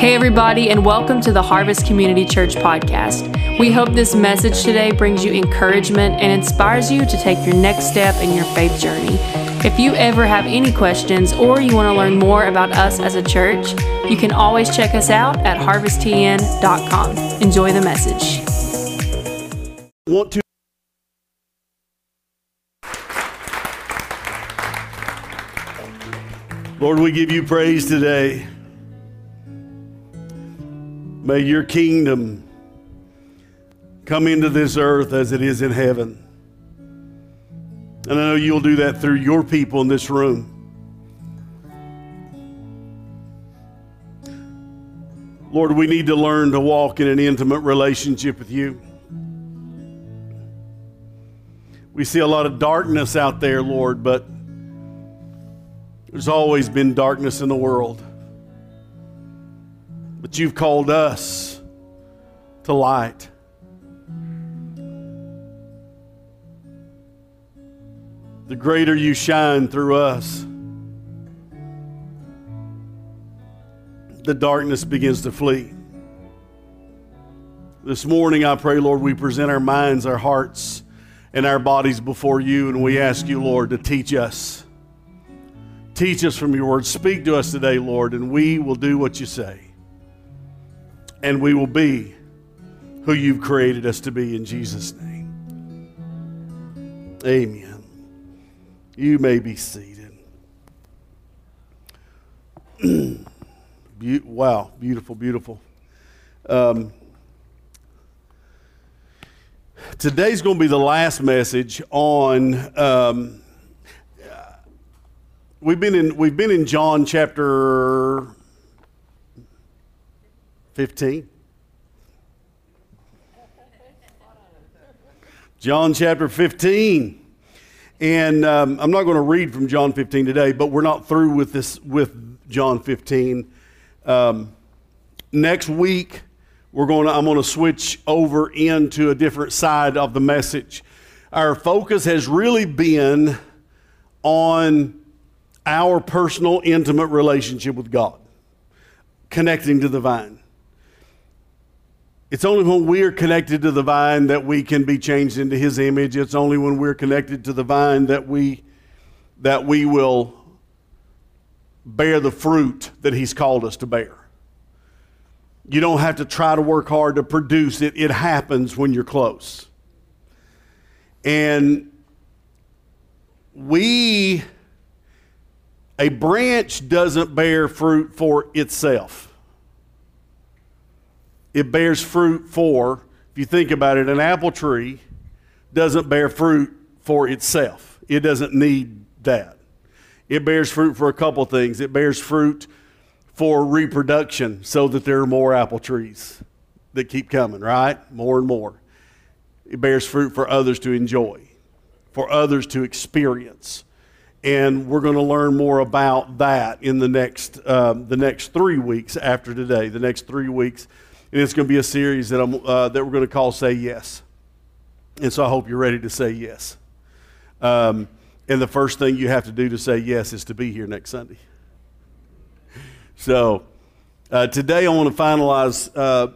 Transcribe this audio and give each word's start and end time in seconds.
Hey, 0.00 0.14
everybody, 0.14 0.70
and 0.70 0.82
welcome 0.82 1.20
to 1.20 1.30
the 1.30 1.42
Harvest 1.42 1.86
Community 1.86 2.24
Church 2.24 2.54
podcast. 2.54 3.58
We 3.58 3.70
hope 3.70 3.92
this 3.92 4.14
message 4.14 4.62
today 4.62 4.92
brings 4.92 5.22
you 5.22 5.30
encouragement 5.34 6.22
and 6.22 6.32
inspires 6.32 6.90
you 6.90 7.04
to 7.04 7.22
take 7.22 7.36
your 7.44 7.54
next 7.54 7.90
step 7.90 8.14
in 8.22 8.34
your 8.34 8.46
faith 8.54 8.80
journey. 8.80 9.18
If 9.62 9.78
you 9.78 9.92
ever 9.96 10.24
have 10.24 10.46
any 10.46 10.72
questions 10.72 11.34
or 11.34 11.60
you 11.60 11.76
want 11.76 11.88
to 11.88 11.92
learn 11.92 12.18
more 12.18 12.46
about 12.46 12.72
us 12.72 12.98
as 12.98 13.14
a 13.14 13.22
church, 13.22 13.72
you 14.08 14.16
can 14.16 14.32
always 14.32 14.74
check 14.74 14.94
us 14.94 15.10
out 15.10 15.36
at 15.44 15.58
harvesttn.com. 15.58 17.42
Enjoy 17.42 17.70
the 17.70 17.82
message. 17.82 18.40
want 20.06 20.32
to 20.32 20.40
Lord, 26.80 26.98
we 27.00 27.12
give 27.12 27.30
you 27.30 27.42
praise 27.42 27.84
today. 27.84 28.46
May 31.22 31.40
your 31.40 31.64
kingdom 31.64 32.48
come 34.06 34.26
into 34.26 34.48
this 34.48 34.76
earth 34.78 35.12
as 35.12 35.32
it 35.32 35.42
is 35.42 35.60
in 35.60 35.70
heaven. 35.70 36.26
And 38.08 38.12
I 38.12 38.14
know 38.14 38.34
you'll 38.34 38.60
do 38.60 38.76
that 38.76 39.00
through 39.00 39.16
your 39.16 39.44
people 39.44 39.82
in 39.82 39.88
this 39.88 40.08
room. 40.08 40.56
Lord, 45.52 45.72
we 45.72 45.86
need 45.86 46.06
to 46.06 46.14
learn 46.16 46.52
to 46.52 46.60
walk 46.60 47.00
in 47.00 47.08
an 47.08 47.18
intimate 47.18 47.60
relationship 47.60 48.38
with 48.38 48.50
you. 48.50 48.80
We 51.92 52.04
see 52.04 52.20
a 52.20 52.26
lot 52.26 52.46
of 52.46 52.58
darkness 52.58 53.14
out 53.14 53.40
there, 53.40 53.60
Lord, 53.60 54.02
but 54.02 54.24
there's 56.10 56.28
always 56.28 56.68
been 56.68 56.94
darkness 56.94 57.42
in 57.42 57.48
the 57.48 57.56
world. 57.56 58.02
But 60.20 60.38
you've 60.38 60.54
called 60.54 60.90
us 60.90 61.60
to 62.64 62.74
light. 62.74 63.28
The 68.48 68.56
greater 68.56 68.94
you 68.94 69.14
shine 69.14 69.68
through 69.68 69.96
us, 69.96 70.44
the 74.24 74.34
darkness 74.34 74.84
begins 74.84 75.22
to 75.22 75.32
flee. 75.32 75.72
This 77.82 78.04
morning, 78.04 78.44
I 78.44 78.56
pray, 78.56 78.78
Lord, 78.78 79.00
we 79.00 79.14
present 79.14 79.50
our 79.50 79.60
minds, 79.60 80.04
our 80.04 80.18
hearts, 80.18 80.82
and 81.32 81.46
our 81.46 81.58
bodies 81.58 81.98
before 81.98 82.40
you, 82.40 82.68
and 82.68 82.82
we 82.82 82.98
ask 82.98 83.26
you, 83.26 83.42
Lord, 83.42 83.70
to 83.70 83.78
teach 83.78 84.12
us. 84.12 84.66
Teach 85.94 86.24
us 86.24 86.36
from 86.36 86.54
your 86.54 86.66
word. 86.66 86.84
Speak 86.84 87.24
to 87.24 87.36
us 87.36 87.52
today, 87.52 87.78
Lord, 87.78 88.12
and 88.12 88.30
we 88.30 88.58
will 88.58 88.74
do 88.74 88.98
what 88.98 89.18
you 89.18 89.24
say. 89.24 89.69
And 91.22 91.40
we 91.40 91.54
will 91.54 91.66
be 91.66 92.14
who 93.04 93.12
you've 93.12 93.40
created 93.40 93.86
us 93.86 94.00
to 94.00 94.10
be 94.10 94.36
in 94.36 94.44
Jesus' 94.44 94.92
name. 94.92 95.10
Amen. 97.24 97.82
You 98.96 99.18
may 99.18 99.38
be 99.38 99.56
seated. 99.56 100.18
Be- 103.98 104.20
wow, 104.20 104.70
beautiful, 104.80 105.14
beautiful. 105.14 105.60
Um, 106.48 106.92
today's 109.98 110.40
going 110.40 110.56
to 110.56 110.60
be 110.60 110.66
the 110.66 110.78
last 110.78 111.20
message 111.20 111.82
on. 111.90 112.78
Um, 112.78 113.42
we've 115.60 115.78
been 115.78 115.94
in 115.94 116.16
we've 116.16 116.36
been 116.36 116.50
in 116.50 116.64
John 116.64 117.04
chapter 117.04 118.28
fifteen. 120.80 121.28
John 125.58 125.92
chapter 125.92 126.26
fifteen. 126.26 127.18
And 128.00 128.46
um, 128.46 128.80
I'm 128.80 128.90
not 128.90 129.02
going 129.02 129.16
to 129.16 129.20
read 129.20 129.52
from 129.52 129.68
John 129.68 129.92
15 129.92 130.24
today, 130.24 130.52
but 130.52 130.68
we're 130.68 130.80
not 130.80 131.06
through 131.06 131.34
with 131.34 131.52
this 131.52 131.78
with 131.80 132.48
John 132.48 132.80
15. 132.80 133.52
Um, 134.06 134.56
next 135.32 135.68
week, 135.68 136.22
we're 136.72 136.86
going 136.86 137.06
to, 137.08 137.12
I'm 137.12 137.26
going 137.26 137.36
to 137.36 137.44
switch 137.44 138.00
over 138.06 138.50
into 138.50 139.10
a 139.10 139.14
different 139.14 139.52
side 139.52 139.98
of 139.98 140.14
the 140.14 140.20
message. 140.20 140.82
Our 141.30 141.54
focus 141.54 142.06
has 142.06 142.26
really 142.26 142.64
been 142.64 143.36
on 144.22 144.98
our 145.66 146.00
personal, 146.00 146.62
intimate 146.64 147.08
relationship 147.08 147.76
with 147.76 147.90
God, 147.90 148.18
connecting 149.28 149.80
to 149.80 149.90
the 149.90 150.00
vine. 150.00 150.39
It's 152.30 152.44
only 152.44 152.62
when 152.62 152.86
we 152.86 153.02
are 153.02 153.10
connected 153.10 153.62
to 153.62 153.72
the 153.72 153.82
vine 153.82 154.28
that 154.28 154.44
we 154.44 154.62
can 154.62 154.84
be 154.84 154.98
changed 154.98 155.36
into 155.36 155.58
his 155.58 155.80
image. 155.80 156.16
It's 156.16 156.34
only 156.34 156.56
when 156.58 156.78
we're 156.78 156.94
connected 156.94 157.44
to 157.46 157.52
the 157.52 157.64
vine 157.64 158.06
that 158.06 158.28
we 158.28 158.62
that 159.40 159.64
we 159.64 159.84
will 159.84 160.34
bear 161.84 162.20
the 162.20 162.30
fruit 162.30 162.90
that 163.00 163.14
he's 163.14 163.34
called 163.34 163.64
us 163.64 163.76
to 163.78 163.86
bear. 163.86 164.14
You 165.68 165.80
don't 165.80 165.98
have 165.98 166.16
to 166.16 166.24
try 166.24 166.54
to 166.54 166.62
work 166.62 166.88
hard 166.88 167.16
to 167.16 167.22
produce 167.22 167.80
it. 167.80 167.94
It 167.96 168.10
happens 168.10 168.76
when 168.76 168.92
you're 168.92 169.02
close. 169.02 169.66
And 171.24 171.90
we 173.54 174.44
a 175.98 176.10
branch 176.10 176.88
doesn't 176.88 177.34
bear 177.34 177.66
fruit 177.66 178.14
for 178.14 178.46
itself 178.54 179.29
it 181.52 181.72
bears 181.72 182.02
fruit 182.02 182.48
for, 182.48 183.06
if 183.32 183.38
you 183.38 183.44
think 183.44 183.70
about 183.70 183.96
it, 183.96 184.08
an 184.08 184.20
apple 184.20 184.52
tree 184.52 185.00
doesn't 185.72 186.08
bear 186.08 186.28
fruit 186.28 186.76
for 187.00 187.28
itself. 187.28 187.98
It 188.08 188.20
doesn't 188.20 188.54
need 188.54 189.04
that. 189.22 189.58
It 190.28 190.44
bears 190.44 190.70
fruit 190.70 190.96
for 190.96 191.08
a 191.08 191.12
couple 191.12 191.44
things. 191.44 191.80
It 191.80 191.92
bears 191.92 192.18
fruit 192.18 192.66
for 193.34 193.64
reproduction 193.64 194.62
so 194.62 194.88
that 194.88 195.04
there 195.04 195.20
are 195.20 195.26
more 195.26 195.54
apple 195.54 195.78
trees 195.78 196.42
that 196.92 197.04
keep 197.04 197.30
coming, 197.30 197.60
right? 197.60 197.98
More 198.12 198.38
and 198.38 198.46
more. 198.46 198.80
It 199.66 199.80
bears 199.80 200.06
fruit 200.06 200.34
for 200.34 200.48
others 200.48 200.78
to 200.80 200.92
enjoy, 200.92 201.48
for 202.12 202.30
others 202.30 202.66
to 202.68 202.82
experience. 202.82 203.84
And 204.42 204.88
we're 204.88 205.00
going 205.00 205.14
to 205.14 205.22
learn 205.22 205.56
more 205.56 205.80
about 205.80 206.38
that 206.38 206.82
in 206.82 206.98
the 206.98 207.08
next, 207.08 207.60
um, 207.66 208.08
the 208.08 208.16
next 208.16 208.52
three 208.52 208.78
weeks 208.78 209.16
after 209.16 209.54
today. 209.54 209.88
The 209.88 209.98
next 209.98 210.26
three 210.26 210.48
weeks 210.48 210.88
and 211.32 211.40
it's 211.40 211.52
going 211.52 211.66
to 211.66 211.72
be 211.72 211.78
a 211.78 211.82
series 211.82 212.28
that, 212.30 212.40
I'm, 212.40 212.54
uh, 212.66 212.88
that 212.88 213.04
we're 213.04 213.12
going 213.12 213.24
to 213.24 213.32
call 213.32 213.52
Say 213.52 213.72
Yes. 213.72 214.22
And 215.20 215.32
so 215.32 215.44
I 215.44 215.48
hope 215.48 215.68
you're 215.68 215.78
ready 215.78 215.98
to 216.00 216.10
say 216.10 216.30
yes. 216.30 216.78
Um, 217.60 218.08
and 218.48 218.60
the 218.60 218.66
first 218.66 218.98
thing 218.98 219.16
you 219.16 219.28
have 219.28 219.44
to 219.44 219.52
do 219.52 219.68
to 219.68 219.76
say 219.76 219.98
yes 219.98 220.32
is 220.32 220.44
to 220.44 220.54
be 220.54 220.72
here 220.72 220.86
next 220.86 221.10
Sunday. 221.10 221.36
So 223.16 223.64
uh, 224.30 224.46
today 224.46 224.86
I 224.86 224.88
want 224.88 225.14
to 225.14 225.22
finalize 225.22 225.90
uh, 225.94 226.32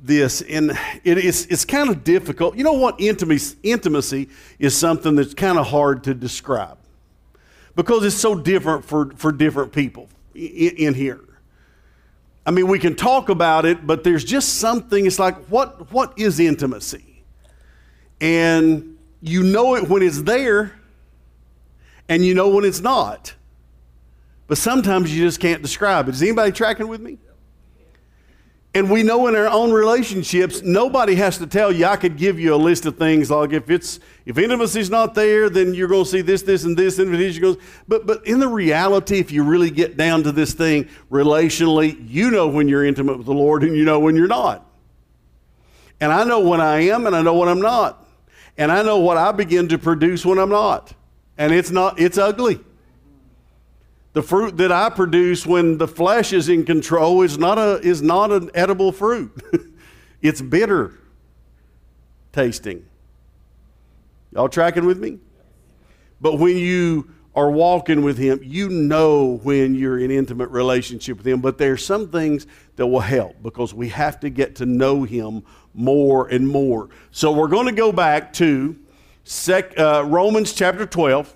this, 0.00 0.40
and 0.42 0.70
it 1.02 1.18
is, 1.18 1.46
it's 1.46 1.64
kind 1.64 1.90
of 1.90 2.04
difficult. 2.04 2.56
You 2.56 2.62
know 2.62 2.74
what? 2.74 3.00
Intimacy, 3.00 3.56
intimacy 3.64 4.28
is 4.60 4.76
something 4.76 5.16
that's 5.16 5.34
kind 5.34 5.58
of 5.58 5.66
hard 5.66 6.04
to 6.04 6.14
describe 6.14 6.78
because 7.74 8.04
it's 8.04 8.16
so 8.16 8.36
different 8.36 8.84
for, 8.84 9.10
for 9.16 9.32
different 9.32 9.72
people 9.72 10.08
in, 10.34 10.76
in 10.76 10.94
here. 10.94 11.20
I 12.48 12.50
mean, 12.50 12.66
we 12.66 12.78
can 12.78 12.96
talk 12.96 13.28
about 13.28 13.66
it, 13.66 13.86
but 13.86 14.04
there's 14.04 14.24
just 14.24 14.54
something, 14.54 15.04
it's 15.04 15.18
like, 15.18 15.36
what, 15.48 15.92
what 15.92 16.18
is 16.18 16.40
intimacy? 16.40 17.22
And 18.22 18.96
you 19.20 19.42
know 19.42 19.74
it 19.74 19.86
when 19.86 20.00
it's 20.00 20.22
there, 20.22 20.72
and 22.08 22.24
you 22.24 22.32
know 22.32 22.48
when 22.48 22.64
it's 22.64 22.80
not. 22.80 23.34
But 24.46 24.56
sometimes 24.56 25.14
you 25.14 25.22
just 25.22 25.40
can't 25.40 25.60
describe 25.60 26.08
it. 26.08 26.14
Is 26.14 26.22
anybody 26.22 26.50
tracking 26.50 26.88
with 26.88 27.02
me? 27.02 27.18
And 28.74 28.90
we 28.90 29.02
know 29.02 29.26
in 29.28 29.34
our 29.34 29.48
own 29.48 29.72
relationships, 29.72 30.62
nobody 30.62 31.14
has 31.14 31.38
to 31.38 31.46
tell 31.46 31.72
you. 31.72 31.86
I 31.86 31.96
could 31.96 32.18
give 32.18 32.38
you 32.38 32.54
a 32.54 32.56
list 32.56 32.84
of 32.84 32.98
things 32.98 33.30
like 33.30 33.52
if 33.52 33.70
it's 33.70 33.98
if 34.26 34.36
intimacy's 34.36 34.90
not 34.90 35.14
there, 35.14 35.48
then 35.48 35.72
you're 35.72 35.88
going 35.88 36.04
to 36.04 36.10
see 36.10 36.20
this, 36.20 36.42
this, 36.42 36.64
and 36.64 36.76
this. 36.76 36.98
And 36.98 37.14
it 37.14 37.40
goes, 37.40 37.56
but 37.88 38.06
but 38.06 38.26
in 38.26 38.40
the 38.40 38.48
reality, 38.48 39.18
if 39.18 39.32
you 39.32 39.42
really 39.42 39.70
get 39.70 39.96
down 39.96 40.22
to 40.24 40.32
this 40.32 40.52
thing 40.52 40.88
relationally, 41.10 41.96
you 42.08 42.30
know 42.30 42.46
when 42.46 42.68
you're 42.68 42.84
intimate 42.84 43.16
with 43.16 43.26
the 43.26 43.34
Lord, 43.34 43.64
and 43.64 43.74
you 43.74 43.84
know 43.84 44.00
when 44.00 44.16
you're 44.16 44.28
not. 44.28 44.66
And 46.00 46.12
I 46.12 46.24
know 46.24 46.40
when 46.40 46.60
I 46.60 46.80
am, 46.88 47.06
and 47.06 47.16
I 47.16 47.22
know 47.22 47.34
when 47.34 47.48
I'm 47.48 47.60
not, 47.60 48.06
and 48.58 48.70
I 48.70 48.82
know 48.82 48.98
what 48.98 49.16
I 49.16 49.32
begin 49.32 49.68
to 49.68 49.78
produce 49.78 50.26
when 50.26 50.38
I'm 50.38 50.50
not, 50.50 50.92
and 51.38 51.54
it's 51.54 51.70
not 51.70 51.98
it's 51.98 52.18
ugly. 52.18 52.60
The 54.14 54.22
fruit 54.22 54.56
that 54.56 54.72
I 54.72 54.90
produce 54.90 55.46
when 55.46 55.78
the 55.78 55.86
flesh 55.86 56.32
is 56.32 56.48
in 56.48 56.64
control 56.64 57.22
is 57.22 57.38
not, 57.38 57.58
a, 57.58 57.78
is 57.80 58.02
not 58.02 58.32
an 58.32 58.50
edible 58.54 58.90
fruit. 58.90 59.30
it's 60.22 60.40
bitter 60.40 60.94
tasting. 62.32 62.86
Y'all 64.32 64.48
tracking 64.48 64.86
with 64.86 64.98
me? 64.98 65.18
But 66.20 66.38
when 66.38 66.56
you 66.56 67.10
are 67.34 67.50
walking 67.50 68.02
with 68.02 68.18
Him, 68.18 68.40
you 68.42 68.68
know 68.68 69.38
when 69.42 69.74
you're 69.74 69.98
in 69.98 70.10
intimate 70.10 70.50
relationship 70.50 71.18
with 71.18 71.26
Him. 71.26 71.40
But 71.40 71.58
there 71.58 71.72
are 71.72 71.76
some 71.76 72.08
things 72.08 72.46
that 72.76 72.86
will 72.86 73.00
help 73.00 73.42
because 73.42 73.72
we 73.72 73.88
have 73.90 74.18
to 74.20 74.30
get 74.30 74.56
to 74.56 74.66
know 74.66 75.04
Him 75.04 75.44
more 75.74 76.28
and 76.28 76.48
more. 76.48 76.88
So 77.10 77.30
we're 77.30 77.48
going 77.48 77.66
to 77.66 77.72
go 77.72 77.92
back 77.92 78.32
to 78.34 78.76
sec, 79.22 79.78
uh, 79.78 80.04
Romans 80.06 80.52
chapter 80.52 80.84
12 80.84 81.34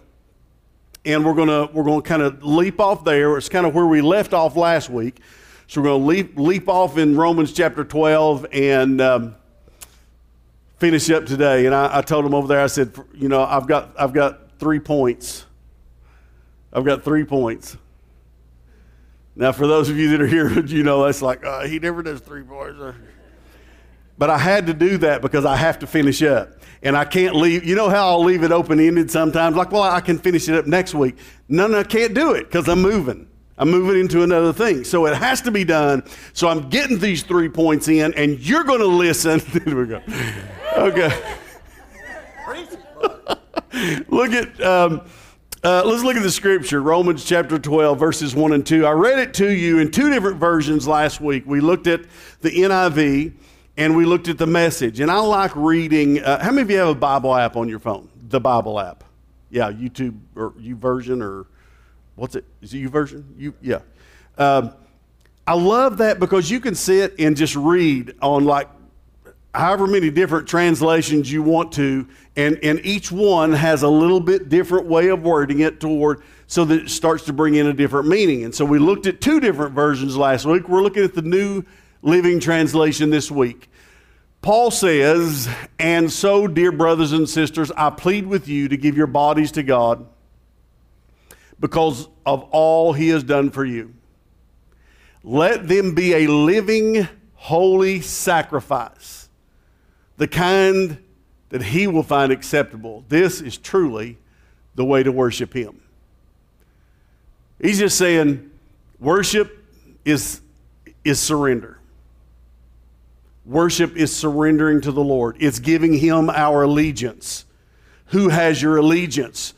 and 1.05 1.25
we're 1.25 1.35
gonna 1.35 1.67
we're 1.73 1.85
gonna 1.85 2.03
kind 2.03 2.23
of 2.23 2.45
leap 2.45 2.81
off 2.81 3.05
there. 3.05 3.37
It's 3.37 3.49
kind 3.49 3.67
of 3.67 3.75
where 3.75 3.87
we 3.87 4.01
left 4.01 4.33
off 4.33 4.57
last 4.57 4.89
week. 4.89 5.21
So 5.67 5.81
we're 5.81 5.89
gonna 5.89 6.05
leap 6.05 6.37
leap 6.37 6.69
off 6.69 6.97
in 6.99 7.17
Romans 7.17 7.53
chapter 7.53 7.85
12 7.85 8.47
and 8.53 9.01
um, 9.01 9.35
finish 10.79 11.11
up 11.11 11.27
today. 11.27 11.67
And 11.67 11.75
I, 11.75 11.99
I 11.99 12.03
told 12.03 12.25
him 12.25 12.35
over 12.35 12.47
there, 12.47 12.61
I 12.61 12.67
said, 12.67 12.95
you 13.15 13.29
know, 13.29 13.43
I've 13.45 13.67
got 13.67 13.91
I've 13.99 14.13
got 14.13 14.59
three 14.59 14.81
points. 14.81 15.47
I've 16.73 16.85
got 16.85 17.03
three 17.03 17.25
points. 17.25 17.77
Now, 19.35 19.53
for 19.53 19.67
those 19.67 19.89
of 19.89 19.97
you 19.97 20.11
that 20.11 20.21
are 20.21 20.27
here, 20.27 20.61
you 20.67 20.83
know 20.83 21.05
that's 21.05 21.23
like 21.23 21.45
uh, 21.45 21.67
he 21.67 21.79
never 21.79 22.03
does 22.03 22.21
three 22.21 22.43
points. 22.43 22.79
But 24.19 24.31
I 24.31 24.39
had 24.39 24.67
to 24.67 24.75
do 24.75 24.99
that 24.99 25.21
because 25.21 25.45
I 25.45 25.57
have 25.57 25.81
to 25.81 25.87
finish 25.87 26.23
up. 26.23 26.62
And 26.83 26.97
I 26.97 27.05
can't 27.05 27.37
leave. 27.37 27.65
You 27.65 27.77
know 27.77 27.89
how 27.89 28.09
I'll 28.09 28.25
leave 28.25 28.43
it 28.43 28.51
open 28.51 28.81
ended 28.81 29.11
sometimes? 29.11 29.57
Like, 29.57 29.71
well, 29.71 29.83
I 29.83 30.01
can 30.01 30.19
finish 30.19 30.49
it 30.49 30.57
up 30.57 30.67
next 30.67 30.95
week. 30.95 31.17
No, 31.49 31.67
no, 31.67 31.81
I 31.81 31.85
can't 31.85 32.13
do 32.13 32.33
it 32.33 32.45
because 32.45 32.69
I'm 32.69 32.83
moving. 32.83 33.29
I'm 33.59 33.71
moving 33.71 34.01
into 34.01 34.23
another 34.25 34.53
thing. 34.53 34.83
So 34.83 35.07
it 35.07 35.15
has 35.15 35.41
to 35.43 35.53
be 35.53 35.63
done. 35.63 36.03
So 36.33 36.49
I'm 36.49 36.69
getting 36.69 36.99
these 36.99 37.23
three 37.23 37.49
points 37.49 37.87
in, 37.87 38.13
and 38.15 38.41
you're 38.41 38.65
going 38.65 38.81
to 38.81 38.87
listen. 38.87 39.39
Here 39.65 39.81
we 39.81 39.87
go. 39.87 40.03
Okay. 40.77 41.37
look 44.09 44.33
at. 44.33 44.61
Um, 44.61 45.03
uh, 45.65 45.81
let's 45.87 46.03
look 46.03 46.17
at 46.17 46.25
the 46.25 46.31
scripture, 46.31 46.83
Romans 46.83 47.25
chapter 47.25 47.57
12, 47.57 47.97
verses 47.97 48.35
1 48.35 48.53
and 48.53 48.67
2. 48.67 48.85
I 48.85 48.91
read 48.91 49.21
it 49.21 49.33
to 49.35 49.49
you 49.49 49.79
in 49.79 49.93
two 49.93 50.11
different 50.11 50.39
versions 50.39 50.89
last 50.89 51.21
week. 51.21 51.45
We 51.47 51.61
looked 51.61 51.87
at 51.87 52.01
the 52.41 52.51
NIV 52.51 53.33
and 53.77 53.97
we 53.97 54.05
looked 54.05 54.29
at 54.29 54.39
the 54.39 54.47
message. 54.47 55.01
And 55.01 55.11
I 55.11 55.19
like 55.21 55.55
reading. 55.57 56.23
Uh, 56.23 56.43
how 56.43 56.51
many 56.51 56.63
of 56.63 56.71
you 56.71 56.79
have 56.79 56.89
a 56.89 56.95
Bible 56.95 57.35
app 57.35 57.57
on 57.57 57.69
your 57.69 57.79
phone? 57.79 58.09
The 58.29 58.41
Bible 58.41 58.79
app. 58.79 59.05
Yeah, 59.51 59.71
YouTube 59.71 60.19
or 60.35 60.53
YouVersion 60.53 61.23
or 61.23 61.47
what's 62.17 62.35
it? 62.35 62.45
Is 62.61 62.73
it 62.75 62.79
YouVersion? 62.79 63.25
You 63.37 63.55
yeah. 63.61 63.81
Um, 64.39 64.75
I 65.47 65.55
love 65.55 65.99
that 65.99 66.21
because 66.21 66.51
you 66.51 66.61
can 66.61 66.75
sit 66.75 67.15
and 67.19 67.37
just 67.37 67.57
read 67.57 68.15
on 68.23 68.45
like 68.45 68.69
however 69.55 69.87
many 69.87 70.11
different 70.11 70.49
translations 70.49 71.31
you 71.31 71.43
want 71.43 71.73
to, 71.73 72.09
and, 72.37 72.59
and 72.63 72.81
each 72.85 73.13
one 73.13 73.53
has 73.53 73.83
a 73.83 73.89
little 73.89 74.21
bit 74.21 74.49
different 74.49 74.87
way 74.87 75.09
of 75.09 75.23
wording 75.23 75.61
it 75.61 75.81
toward 75.81 76.23
so 76.47 76.65
that 76.65 76.83
it 76.83 76.91
starts 76.91 77.25
to 77.25 77.33
bring 77.33 77.55
in 77.55 77.67
a 77.67 77.73
different 77.73 78.09
meaning. 78.09 78.45
And 78.45 78.55
so 78.55 78.65
we 78.65 78.79
looked 78.79 79.07
at 79.07 79.21
two 79.21 79.41
different 79.41 79.75
versions 79.75 80.17
last 80.17 80.47
week. 80.47 80.69
We're 80.69 80.83
looking 80.83 81.05
at 81.05 81.15
the 81.15 81.23
New 81.23 81.65
Living 82.03 82.41
Translation 82.41 83.11
this 83.11 83.31
week. 83.31 83.71
Paul 84.43 84.71
says, 84.71 85.49
And 85.79 86.11
so, 86.11 86.47
dear 86.49 86.73
brothers 86.73 87.13
and 87.13 87.29
sisters, 87.29 87.71
I 87.77 87.91
plead 87.91 88.27
with 88.27 88.49
you 88.49 88.69
to 88.69 88.77
give 88.77 88.97
your 88.97 89.07
bodies 89.07 89.53
to 89.53 89.63
God 89.63 90.07
because 91.61 92.09
of 92.27 92.43
all 92.51 92.93
he 92.93 93.09
has 93.11 93.23
done 93.23 93.51
for 93.51 93.65
you. 93.65 93.95
Let 95.23 95.69
them 95.69 95.95
be 95.95 96.15
a 96.15 96.27
living, 96.27 97.07
holy 97.35 98.01
sacrifice 98.01 99.23
the 100.17 100.29
kind 100.29 100.99
that 101.49 101.63
he 101.63 101.87
will 101.87 102.03
find 102.03 102.33
acceptable. 102.33 103.05
This 103.09 103.41
is 103.41 103.59
truly 103.59 104.19
the 104.75 104.85
way 104.85 105.03
to 105.03 105.13
worship 105.13 105.53
him. 105.53 105.81
He's 107.61 107.79
just 107.79 107.99
saying 107.99 108.51
worship 108.99 109.65
is, 110.05 110.41
is 111.05 111.21
surrender. 111.21 111.79
Worship 113.45 113.97
is 113.97 114.15
surrendering 114.15 114.81
to 114.83 114.93
the 114.93 115.03
Lord, 115.03 115.37
it's 115.41 115.59
giving 115.59 115.95
him 115.95 116.31
our 116.31 116.63
allegiance. 116.63 117.45
Who 118.07 118.29
has 118.29 118.61
your 118.61 118.77
allegiance? 118.77 119.55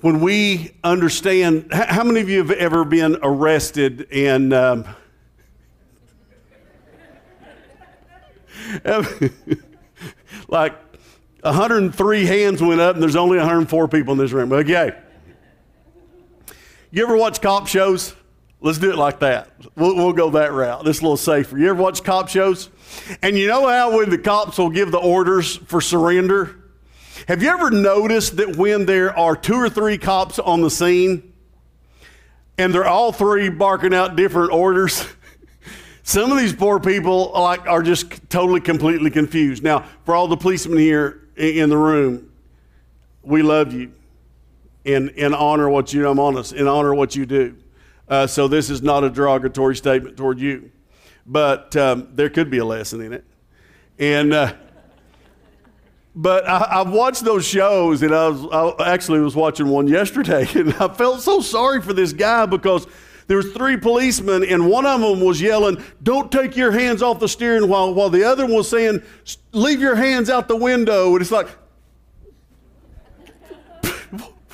When 0.00 0.20
we 0.20 0.70
understand, 0.84 1.72
how 1.72 2.04
many 2.04 2.20
of 2.20 2.28
you 2.28 2.38
have 2.38 2.52
ever 2.52 2.84
been 2.84 3.18
arrested 3.20 4.06
and 4.12 4.54
um, 4.54 4.84
like 10.48 10.74
103 11.40 12.26
hands 12.26 12.62
went 12.62 12.80
up 12.80 12.94
and 12.94 13.02
there's 13.02 13.16
only 13.16 13.38
104 13.38 13.88
people 13.88 14.12
in 14.12 14.18
this 14.18 14.32
room. 14.32 14.52
Okay. 14.52 14.92
You 16.90 17.02
ever 17.02 17.16
watch 17.16 17.40
cop 17.40 17.66
shows? 17.66 18.14
Let's 18.60 18.78
do 18.78 18.90
it 18.90 18.96
like 18.98 19.20
that. 19.20 19.52
We'll, 19.76 19.94
we'll 19.94 20.12
go 20.12 20.30
that 20.30 20.52
route. 20.52 20.84
This 20.84 20.98
a 20.98 21.02
little 21.02 21.16
safer. 21.16 21.56
You 21.56 21.70
ever 21.70 21.80
watch 21.80 22.02
cop 22.02 22.28
shows? 22.28 22.70
And 23.22 23.38
you 23.38 23.46
know 23.46 23.68
how 23.68 23.96
when 23.96 24.10
the 24.10 24.18
cops 24.18 24.58
will 24.58 24.70
give 24.70 24.90
the 24.90 24.98
orders 24.98 25.56
for 25.56 25.80
surrender? 25.80 26.56
Have 27.28 27.42
you 27.42 27.50
ever 27.50 27.70
noticed 27.70 28.36
that 28.38 28.56
when 28.56 28.86
there 28.86 29.16
are 29.16 29.36
two 29.36 29.54
or 29.54 29.70
three 29.70 29.96
cops 29.96 30.38
on 30.38 30.60
the 30.60 30.70
scene 30.70 31.32
and 32.56 32.74
they're 32.74 32.86
all 32.86 33.12
three 33.12 33.48
barking 33.48 33.94
out 33.94 34.16
different 34.16 34.52
orders? 34.52 35.06
Some 36.02 36.32
of 36.32 36.38
these 36.38 36.54
poor 36.54 36.80
people 36.80 37.32
like 37.34 37.66
are 37.68 37.82
just 37.82 38.30
totally 38.30 38.60
completely 38.60 39.10
confused. 39.10 39.62
Now, 39.62 39.84
for 40.04 40.16
all 40.16 40.26
the 40.26 40.36
policemen 40.36 40.78
here 40.78 41.28
in 41.36 41.68
the 41.68 41.76
room, 41.76 42.32
we 43.22 43.42
love 43.42 43.72
you 43.72 43.92
and, 44.84 45.10
and 45.10 45.34
honor 45.34 45.68
what 45.68 45.92
you 45.92 46.08
I'm 46.08 46.18
honest 46.18 46.52
and 46.52 46.66
honor 46.66 46.94
what 46.94 47.14
you 47.14 47.26
do. 47.26 47.56
Uh, 48.08 48.26
so 48.26 48.48
this 48.48 48.70
is 48.70 48.82
not 48.82 49.04
a 49.04 49.10
derogatory 49.10 49.76
statement 49.76 50.16
toward 50.16 50.40
you, 50.40 50.70
but 51.26 51.76
um, 51.76 52.08
there 52.12 52.30
could 52.30 52.50
be 52.50 52.58
a 52.58 52.64
lesson 52.64 53.00
in 53.02 53.12
it. 53.12 53.24
And 53.98 54.32
uh, 54.32 54.54
but 56.14 56.48
I, 56.48 56.78
have 56.78 56.90
watched 56.90 57.24
those 57.24 57.46
shows, 57.46 58.02
and 58.02 58.14
I, 58.14 58.28
was, 58.28 58.74
I 58.80 58.92
actually 58.92 59.20
was 59.20 59.36
watching 59.36 59.68
one 59.68 59.86
yesterday, 59.86 60.48
and 60.54 60.72
I 60.74 60.88
felt 60.88 61.20
so 61.20 61.40
sorry 61.40 61.82
for 61.82 61.92
this 61.92 62.12
guy 62.12 62.46
because 62.46 62.86
there 63.26 63.36
was 63.36 63.52
three 63.52 63.76
policemen, 63.76 64.42
and 64.42 64.68
one 64.68 64.86
of 64.86 65.00
them 65.00 65.20
was 65.20 65.40
yelling, 65.40 65.82
"Don't 66.02 66.32
take 66.32 66.56
your 66.56 66.72
hands 66.72 67.02
off 67.02 67.20
the 67.20 67.28
steering 67.28 67.68
wheel," 67.68 67.92
while 67.92 68.08
the 68.08 68.24
other 68.24 68.46
one 68.46 68.56
was 68.56 68.70
saying, 68.70 69.02
"Leave 69.52 69.80
your 69.80 69.96
hands 69.96 70.30
out 70.30 70.48
the 70.48 70.56
window." 70.56 71.12
And 71.12 71.20
it's 71.20 71.30
like, 71.30 71.48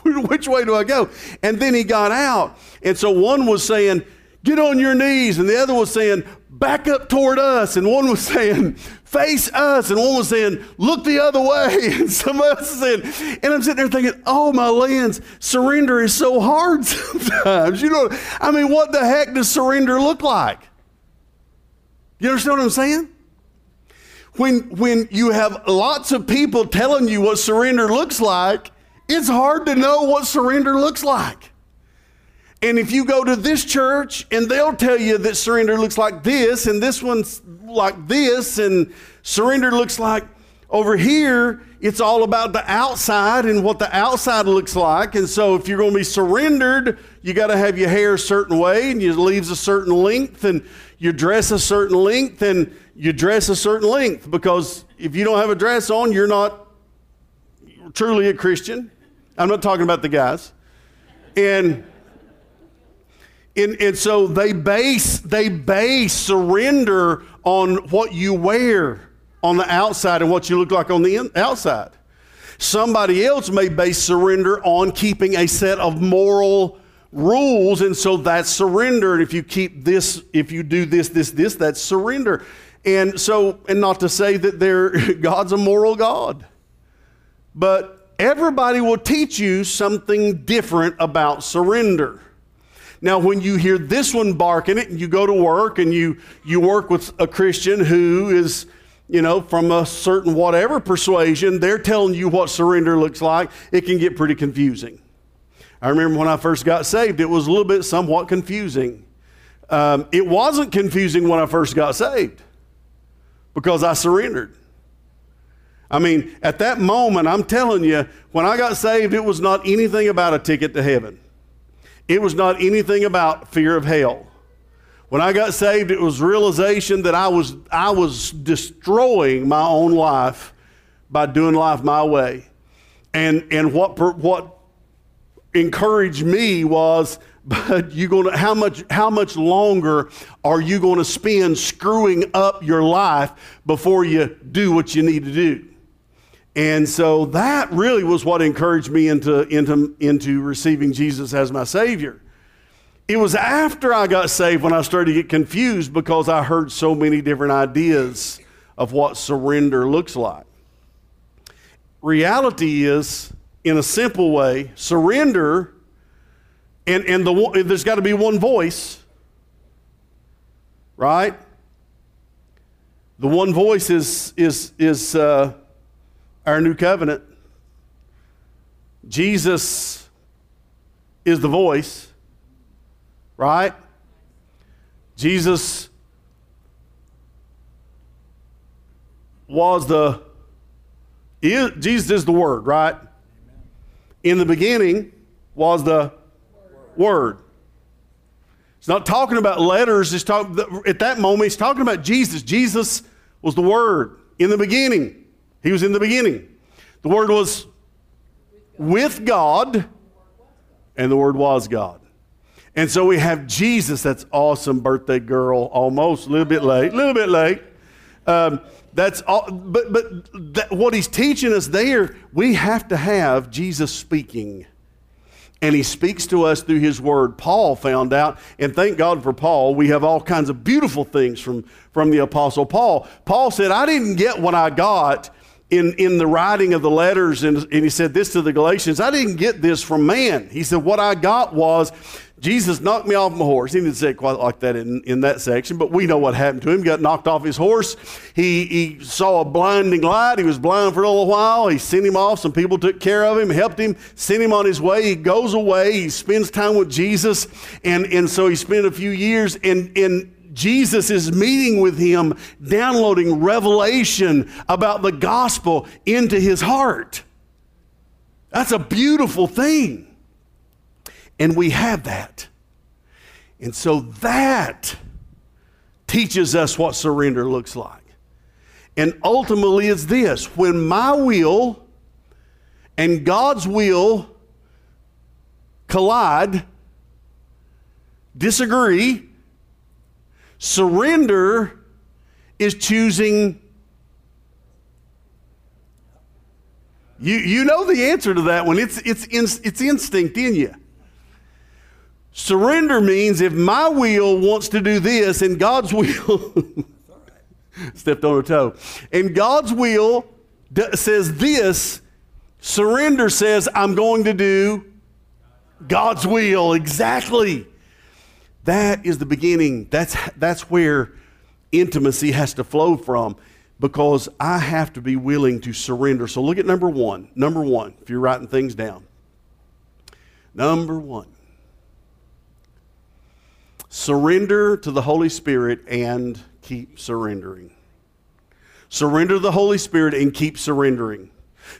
which 0.28 0.48
way 0.48 0.64
do 0.64 0.74
I 0.74 0.84
go? 0.84 1.08
And 1.42 1.58
then 1.58 1.74
he 1.74 1.84
got 1.84 2.12
out, 2.12 2.58
and 2.82 2.96
so 2.96 3.10
one 3.10 3.46
was 3.46 3.64
saying, 3.64 4.04
"Get 4.42 4.58
on 4.58 4.78
your 4.78 4.94
knees," 4.94 5.38
and 5.38 5.48
the 5.48 5.60
other 5.60 5.74
was 5.74 5.92
saying, 5.92 6.24
"Back 6.50 6.88
up 6.88 7.08
toward 7.08 7.38
us," 7.38 7.76
and 7.76 7.86
one 7.86 8.08
was 8.08 8.20
saying, 8.26 8.76
face 9.14 9.48
us. 9.52 9.90
And 9.90 9.98
one 9.98 10.16
was 10.16 10.28
saying, 10.28 10.62
look 10.76 11.04
the 11.04 11.20
other 11.20 11.40
way. 11.40 11.92
And 12.04 12.12
somebody 12.12 12.50
else 12.50 12.60
was 12.60 12.80
saying, 12.80 13.38
and 13.42 13.54
I'm 13.54 13.62
sitting 13.62 13.76
there 13.76 13.88
thinking, 13.88 14.20
oh, 14.26 14.52
my 14.52 14.68
lands, 14.68 15.20
surrender 15.38 16.02
is 16.02 16.12
so 16.12 16.40
hard 16.40 16.84
sometimes. 16.84 17.80
You 17.80 17.90
know, 17.90 18.08
I 18.40 18.50
mean, 18.50 18.70
what 18.70 18.90
the 18.90 19.04
heck 19.04 19.32
does 19.32 19.48
surrender 19.48 20.00
look 20.00 20.22
like? 20.22 20.68
You 22.18 22.30
understand 22.30 22.58
what 22.58 22.64
I'm 22.64 22.70
saying? 22.70 23.08
When, 24.36 24.62
when 24.76 25.08
you 25.12 25.30
have 25.30 25.68
lots 25.68 26.10
of 26.10 26.26
people 26.26 26.64
telling 26.64 27.06
you 27.06 27.20
what 27.20 27.38
surrender 27.38 27.86
looks 27.86 28.20
like, 28.20 28.72
it's 29.08 29.28
hard 29.28 29.66
to 29.66 29.74
know 29.74 30.02
what 30.02 30.26
surrender 30.26 30.78
looks 30.78 31.04
like. 31.04 31.50
And 32.62 32.78
if 32.78 32.90
you 32.92 33.04
go 33.04 33.22
to 33.24 33.36
this 33.36 33.62
church 33.64 34.26
and 34.30 34.48
they'll 34.48 34.74
tell 34.74 34.98
you 34.98 35.18
that 35.18 35.34
surrender 35.36 35.78
looks 35.78 35.98
like 35.98 36.22
this, 36.22 36.66
and 36.66 36.82
this 36.82 37.02
one's 37.02 37.42
like 37.62 38.08
this, 38.08 38.58
and 38.58 38.94
surrender 39.22 39.70
looks 39.70 39.98
like 39.98 40.24
over 40.70 40.96
here, 40.96 41.62
it's 41.82 42.00
all 42.00 42.22
about 42.22 42.54
the 42.54 42.64
outside 42.70 43.44
and 43.44 43.62
what 43.62 43.78
the 43.78 43.94
outside 43.94 44.46
looks 44.46 44.74
like. 44.74 45.14
And 45.14 45.28
so 45.28 45.54
if 45.56 45.68
you're 45.68 45.76
going 45.76 45.92
to 45.92 45.98
be 45.98 46.04
surrendered, 46.04 46.98
you 47.20 47.34
got 47.34 47.48
to 47.48 47.56
have 47.58 47.76
your 47.76 47.90
hair 47.90 48.14
a 48.14 48.18
certain 48.18 48.58
way, 48.58 48.90
and 48.90 49.02
your 49.02 49.12
leaves 49.12 49.50
a 49.50 49.56
certain 49.56 49.92
length, 49.92 50.44
and 50.44 50.66
you 50.96 51.12
dress 51.12 51.50
a 51.50 51.58
certain 51.58 51.98
length, 51.98 52.40
and 52.40 52.74
you 52.96 53.12
dress 53.12 53.50
a 53.50 53.56
certain 53.56 53.90
length. 53.90 54.30
Because 54.30 54.86
if 54.98 55.14
you 55.14 55.24
don't 55.24 55.38
have 55.38 55.50
a 55.50 55.54
dress 55.54 55.90
on, 55.90 56.12
you're 56.12 56.26
not 56.26 56.66
truly 57.92 58.28
a 58.28 58.34
Christian. 58.34 58.90
I'm 59.36 59.48
not 59.48 59.62
talking 59.62 59.82
about 59.82 60.02
the 60.02 60.08
guys. 60.08 60.52
And 61.36 61.84
and, 63.56 63.80
and 63.80 63.96
so 63.96 64.26
they 64.26 64.52
base, 64.52 65.20
they 65.20 65.48
base 65.48 66.12
surrender 66.12 67.24
on 67.44 67.76
what 67.88 68.12
you 68.12 68.34
wear 68.34 69.10
on 69.42 69.56
the 69.56 69.72
outside 69.72 70.22
and 70.22 70.30
what 70.30 70.50
you 70.50 70.58
look 70.58 70.72
like 70.72 70.90
on 70.90 71.02
the 71.02 71.16
in, 71.16 71.30
outside. 71.36 71.90
Somebody 72.58 73.24
else 73.24 73.50
may 73.50 73.68
base 73.68 73.98
surrender 73.98 74.60
on 74.64 74.90
keeping 74.90 75.36
a 75.36 75.46
set 75.46 75.78
of 75.78 76.00
moral 76.00 76.80
rules, 77.12 77.80
and 77.80 77.96
so 77.96 78.16
that's 78.16 78.50
surrender. 78.50 79.14
And 79.14 79.22
if 79.22 79.32
you 79.32 79.42
keep 79.42 79.84
this, 79.84 80.22
if 80.32 80.50
you 80.50 80.62
do 80.62 80.84
this, 80.84 81.08
this, 81.10 81.30
this, 81.30 81.54
that's 81.54 81.80
surrender. 81.80 82.44
And 82.84 83.20
so, 83.20 83.60
and 83.68 83.80
not 83.80 84.00
to 84.00 84.08
say 84.08 84.36
that 84.36 84.58
they're, 84.58 85.14
God's 85.20 85.52
a 85.52 85.56
moral 85.56 85.94
God, 85.94 86.44
but 87.54 88.03
everybody 88.18 88.80
will 88.80 88.98
teach 88.98 89.38
you 89.38 89.64
something 89.64 90.44
different 90.44 90.96
about 90.98 91.44
surrender. 91.44 92.20
Now, 93.00 93.18
when 93.18 93.40
you 93.40 93.56
hear 93.56 93.76
this 93.76 94.14
one 94.14 94.32
barking 94.32 94.78
it, 94.78 94.88
and 94.88 94.98
you 94.98 95.08
go 95.08 95.26
to 95.26 95.32
work 95.32 95.78
and 95.78 95.92
you, 95.92 96.18
you 96.44 96.60
work 96.60 96.88
with 96.88 97.12
a 97.20 97.26
Christian 97.26 97.84
who 97.84 98.30
is, 98.30 98.66
you 99.08 99.20
know, 99.20 99.42
from 99.42 99.70
a 99.70 99.84
certain 99.84 100.34
whatever 100.34 100.80
persuasion, 100.80 101.60
they're 101.60 101.78
telling 101.78 102.14
you 102.14 102.28
what 102.28 102.48
surrender 102.48 102.96
looks 102.98 103.20
like, 103.20 103.50
it 103.72 103.82
can 103.82 103.98
get 103.98 104.16
pretty 104.16 104.34
confusing. 104.34 105.00
I 105.82 105.90
remember 105.90 106.18
when 106.18 106.28
I 106.28 106.38
first 106.38 106.64
got 106.64 106.86
saved, 106.86 107.20
it 107.20 107.28
was 107.28 107.46
a 107.46 107.50
little 107.50 107.66
bit 107.66 107.82
somewhat 107.82 108.26
confusing. 108.26 109.04
Um, 109.68 110.06
it 110.12 110.26
wasn't 110.26 110.72
confusing 110.72 111.28
when 111.28 111.40
I 111.40 111.46
first 111.46 111.74
got 111.74 111.94
saved 111.94 112.40
because 113.52 113.82
I 113.82 113.92
surrendered. 113.92 114.56
I 115.90 115.98
mean, 115.98 116.36
at 116.42 116.58
that 116.58 116.80
moment, 116.80 117.28
I'm 117.28 117.44
telling 117.44 117.84
you, 117.84 118.08
when 118.32 118.46
I 118.46 118.56
got 118.56 118.76
saved, 118.76 119.14
it 119.14 119.24
was 119.24 119.40
not 119.40 119.66
anything 119.66 120.08
about 120.08 120.34
a 120.34 120.38
ticket 120.38 120.74
to 120.74 120.82
heaven. 120.82 121.20
It 122.08 122.20
was 122.20 122.34
not 122.34 122.60
anything 122.60 123.04
about 123.04 123.48
fear 123.48 123.76
of 123.76 123.84
hell. 123.84 124.26
When 125.08 125.20
I 125.20 125.32
got 125.32 125.54
saved, 125.54 125.90
it 125.90 126.00
was 126.00 126.20
realization 126.20 127.02
that 127.02 127.14
I 127.14 127.28
was, 127.28 127.54
I 127.70 127.90
was 127.90 128.30
destroying 128.30 129.48
my 129.48 129.62
own 129.62 129.92
life 129.92 130.52
by 131.10 131.26
doing 131.26 131.54
life 131.54 131.82
my 131.82 132.02
way. 132.02 132.46
And, 133.12 133.46
and 133.52 133.72
what, 133.72 133.98
what 134.18 134.58
encouraged 135.54 136.24
me 136.24 136.64
was 136.64 137.18
but 137.46 137.92
you 137.92 138.08
going 138.08 138.24
to 138.24 138.36
how 138.36 138.54
much 138.54 138.84
how 138.90 139.10
much 139.10 139.36
longer 139.36 140.10
are 140.42 140.62
you 140.62 140.80
going 140.80 140.96
to 140.96 141.04
spend 141.04 141.58
screwing 141.58 142.30
up 142.32 142.62
your 142.64 142.82
life 142.82 143.60
before 143.66 144.02
you 144.02 144.34
do 144.50 144.72
what 144.72 144.94
you 144.94 145.02
need 145.02 145.26
to 145.26 145.32
do 145.32 145.68
and 146.56 146.88
so 146.88 147.26
that 147.26 147.70
really 147.72 148.04
was 148.04 148.24
what 148.24 148.40
encouraged 148.40 148.90
me 148.90 149.08
into 149.08 149.42
into 149.48 149.94
into 150.00 150.40
receiving 150.40 150.92
jesus 150.92 151.34
as 151.34 151.50
my 151.50 151.64
savior 151.64 152.20
it 153.08 153.16
was 153.16 153.34
after 153.34 153.92
i 153.92 154.06
got 154.06 154.30
saved 154.30 154.62
when 154.62 154.72
i 154.72 154.80
started 154.82 155.12
to 155.12 155.22
get 155.22 155.28
confused 155.28 155.92
because 155.92 156.28
i 156.28 156.42
heard 156.42 156.70
so 156.70 156.94
many 156.94 157.20
different 157.20 157.52
ideas 157.52 158.40
of 158.78 158.92
what 158.92 159.16
surrender 159.16 159.88
looks 159.88 160.16
like 160.16 160.46
reality 162.02 162.84
is 162.84 163.32
in 163.64 163.78
a 163.78 163.82
simple 163.82 164.30
way 164.30 164.70
surrender 164.74 165.74
and, 166.86 167.04
and 167.06 167.26
the, 167.26 167.62
there's 167.64 167.84
got 167.84 167.94
to 167.94 168.02
be 168.02 168.12
one 168.12 168.38
voice, 168.38 169.02
right? 170.96 171.34
The 173.18 173.28
one 173.28 173.54
voice 173.54 173.88
is, 173.90 174.34
is, 174.36 174.72
is 174.78 175.14
uh, 175.14 175.54
our 176.46 176.60
new 176.60 176.74
covenant. 176.74 177.22
Jesus 179.08 180.08
is 181.24 181.40
the 181.40 181.48
voice, 181.48 182.08
right? 183.36 183.72
Jesus 185.16 185.88
was 189.46 189.86
the, 189.86 190.22
is, 191.42 191.70
Jesus 191.78 192.10
is 192.10 192.24
the 192.24 192.32
Word, 192.32 192.66
right? 192.66 192.96
In 194.22 194.38
the 194.38 194.46
beginning 194.46 195.12
was 195.54 195.84
the 195.84 196.12
word. 196.96 197.38
It's 198.78 198.88
not 198.88 199.06
talking 199.06 199.38
about 199.38 199.60
letters. 199.60 200.12
It's 200.12 200.24
talk, 200.24 200.58
at 200.86 200.98
that 200.98 201.18
moment, 201.18 201.44
he's 201.44 201.56
talking 201.56 201.82
about 201.82 202.02
Jesus. 202.02 202.42
Jesus 202.42 203.02
was 203.40 203.54
the 203.54 203.62
Word 203.62 204.18
in 204.38 204.50
the 204.50 204.58
beginning. 204.58 205.23
He 205.64 205.72
was 205.72 205.82
in 205.82 205.90
the 205.90 205.98
beginning. 205.98 206.48
The 207.02 207.08
Word 207.08 207.30
was 207.30 207.66
with 208.78 209.26
God, 209.26 209.88
and 210.96 211.10
the 211.10 211.16
Word 211.16 211.36
was 211.36 211.66
God. 211.66 212.00
And 212.76 212.90
so 212.90 213.06
we 213.06 213.18
have 213.18 213.46
Jesus. 213.46 214.02
That's 214.02 214.26
awesome, 214.30 214.80
birthday 214.80 215.18
girl. 215.18 215.64
Almost 215.64 216.28
a 216.28 216.30
little 216.30 216.44
bit 216.44 216.62
late. 216.62 216.92
A 216.92 216.96
little 216.96 217.14
bit 217.14 217.28
late. 217.28 217.62
Um, 218.26 218.60
that's 218.92 219.22
all, 219.22 219.50
but 219.50 219.92
but 219.92 220.54
that, 220.54 220.70
what 220.70 220.94
he's 220.94 221.08
teaching 221.08 221.52
us 221.52 221.66
there, 221.66 222.16
we 222.32 222.54
have 222.54 222.86
to 222.88 222.96
have 222.96 223.50
Jesus 223.50 223.92
speaking 223.92 224.66
and 225.64 225.74
he 225.74 225.82
speaks 225.82 226.26
to 226.26 226.44
us 226.44 226.62
through 226.62 226.80
his 226.80 227.00
word. 227.00 227.38
Paul 227.38 227.74
found 227.74 228.12
out, 228.12 228.38
and 228.58 228.76
thank 228.76 228.98
God 228.98 229.22
for 229.22 229.32
Paul, 229.32 229.74
we 229.74 229.88
have 229.88 230.04
all 230.04 230.20
kinds 230.20 230.50
of 230.50 230.62
beautiful 230.62 231.04
things 231.04 231.40
from, 231.40 231.62
from 231.90 232.10
the 232.10 232.18
Apostle 232.18 232.66
Paul. 232.66 233.08
Paul 233.24 233.50
said, 233.50 233.70
I 233.70 233.86
didn't 233.86 234.16
get 234.16 234.38
what 234.38 234.54
I 234.54 234.68
got 234.68 235.30
in, 235.70 235.94
in 235.94 236.18
the 236.18 236.26
writing 236.26 236.74
of 236.74 236.82
the 236.82 236.90
letters, 236.90 237.42
and, 237.42 237.56
and 237.56 237.84
he 237.84 237.90
said 237.90 238.14
this 238.14 238.32
to 238.32 238.42
the 238.42 238.52
Galatians 238.52 239.00
I 239.00 239.10
didn't 239.10 239.36
get 239.36 239.62
this 239.62 239.82
from 239.82 240.06
man. 240.06 240.48
He 240.50 240.62
said, 240.62 240.84
What 240.84 241.00
I 241.00 241.14
got 241.14 241.54
was 241.54 241.92
Jesus 242.44 242.78
knocked 242.78 243.06
me 243.06 243.14
off 243.14 243.32
my 243.32 243.38
horse. 243.38 243.72
He 243.72 243.80
didn't 243.80 243.94
say 243.94 244.10
it 244.10 244.18
quite 244.18 244.38
like 244.38 244.58
that 244.60 244.76
in, 244.76 245.02
in 245.04 245.22
that 245.22 245.40
section, 245.40 245.78
but 245.78 245.90
we 245.90 246.06
know 246.06 246.18
what 246.18 246.34
happened 246.34 246.60
to 246.62 246.70
him. 246.70 246.80
He 246.80 246.84
got 246.84 247.00
knocked 247.00 247.26
off 247.26 247.42
his 247.42 247.56
horse. 247.56 247.96
He, 248.34 248.66
he 248.66 249.02
saw 249.02 249.40
a 249.40 249.46
blinding 249.46 250.02
light. 250.02 250.38
He 250.38 250.44
was 250.44 250.58
blind 250.58 250.92
for 250.92 251.04
a 251.04 251.08
little 251.08 251.26
while. 251.26 251.68
He 251.68 251.78
sent 251.78 252.04
him 252.04 252.18
off. 252.18 252.40
Some 252.40 252.52
people 252.52 252.76
took 252.76 253.00
care 253.00 253.24
of 253.24 253.38
him, 253.38 253.48
helped 253.48 253.80
him, 253.80 253.96
sent 254.14 254.42
him 254.42 254.52
on 254.52 254.66
his 254.66 254.78
way. 254.78 255.04
He 255.04 255.14
goes 255.14 255.54
away. 255.54 255.92
He 255.92 256.10
spends 256.10 256.50
time 256.50 256.76
with 256.76 256.90
Jesus. 256.90 257.46
And, 257.82 258.04
and 258.06 258.28
so 258.28 258.48
he 258.48 258.56
spent 258.56 258.84
a 258.84 258.90
few 258.90 259.10
years, 259.10 259.56
and, 259.64 259.96
and 259.96 260.33
Jesus 260.54 261.10
is 261.10 261.32
meeting 261.32 261.80
with 261.80 261.98
him, 261.98 262.38
downloading 262.66 263.42
revelation 263.42 264.50
about 264.68 265.02
the 265.02 265.12
gospel 265.12 265.86
into 266.06 266.40
his 266.40 266.60
heart. 266.60 267.22
That's 268.50 268.72
a 268.72 268.78
beautiful 268.78 269.46
thing. 269.46 270.14
And 271.38 271.56
we 271.56 271.70
have 271.70 272.04
that. 272.04 272.48
And 273.60 273.74
so 273.74 274.00
that 274.00 274.96
teaches 276.06 276.54
us 276.54 276.78
what 276.78 276.94
surrender 276.94 277.44
looks 277.44 277.74
like. 277.74 278.02
And 278.96 279.18
ultimately, 279.24 279.88
it's 279.88 280.04
this 280.04 280.56
when 280.56 280.86
my 280.86 281.12
will 281.12 281.84
and 282.96 283.24
God's 283.24 283.66
will 283.66 284.30
collide, 285.88 286.64
disagree, 288.36 289.28
surrender 290.64 291.78
is 292.58 292.74
choosing. 292.74 293.60
You, 297.20 297.36
you 297.36 297.64
know 297.64 297.84
the 297.84 298.10
answer 298.10 298.34
to 298.34 298.42
that 298.42 298.64
one. 298.64 298.78
It's, 298.78 298.98
it's, 298.98 299.26
it's 299.58 299.80
instinct 299.80 300.36
in 300.38 300.54
you. 300.54 300.74
Surrender 302.32 303.00
means 303.00 303.40
if 303.40 303.52
my 303.52 303.88
will 303.88 304.40
wants 304.40 304.68
to 304.70 304.80
do 304.80 304.98
this 304.98 305.42
and 305.42 305.58
God's 305.58 305.92
will 305.92 306.54
stepped 307.94 308.24
on 308.24 308.38
a 308.38 308.42
toe. 308.42 308.74
And 309.12 309.34
God's 309.34 309.72
will 309.72 310.26
d- 310.72 310.92
says 310.94 311.36
this, 311.36 312.00
surrender 312.60 313.28
says 313.28 313.68
I'm 313.74 313.94
going 313.94 314.24
to 314.24 314.34
do 314.34 314.84
God's 315.86 316.26
will 316.26 316.72
exactly. 316.72 317.66
That 318.64 319.04
is 319.04 319.18
the 319.18 319.26
beginning. 319.26 319.88
That's 319.90 320.16
that's 320.36 320.70
where 320.70 321.12
intimacy 321.72 322.32
has 322.32 322.54
to 322.54 322.64
flow 322.64 322.96
from 322.96 323.36
because 323.80 324.28
I 324.38 324.58
have 324.58 324.92
to 324.94 325.00
be 325.00 325.16
willing 325.16 325.60
to 325.62 325.72
surrender. 325.72 326.26
So 326.28 326.42
look 326.42 326.58
at 326.58 326.66
number 326.66 326.88
1. 326.88 327.30
Number 327.34 327.62
1, 327.62 327.94
if 328.00 328.10
you're 328.10 328.20
writing 328.20 328.46
things 328.46 328.74
down. 328.74 329.04
Number 330.54 330.98
1 330.98 331.26
Surrender 333.88 334.76
to 334.76 334.90
the 334.90 335.02
Holy 335.02 335.28
Spirit 335.28 335.80
and 335.88 336.40
keep 336.62 336.98
surrendering. 336.98 337.70
Surrender 338.88 339.34
to 339.34 339.40
the 339.40 339.52
Holy 339.52 339.78
Spirit 339.78 340.14
and 340.14 340.32
keep 340.34 340.58
surrendering. 340.58 341.30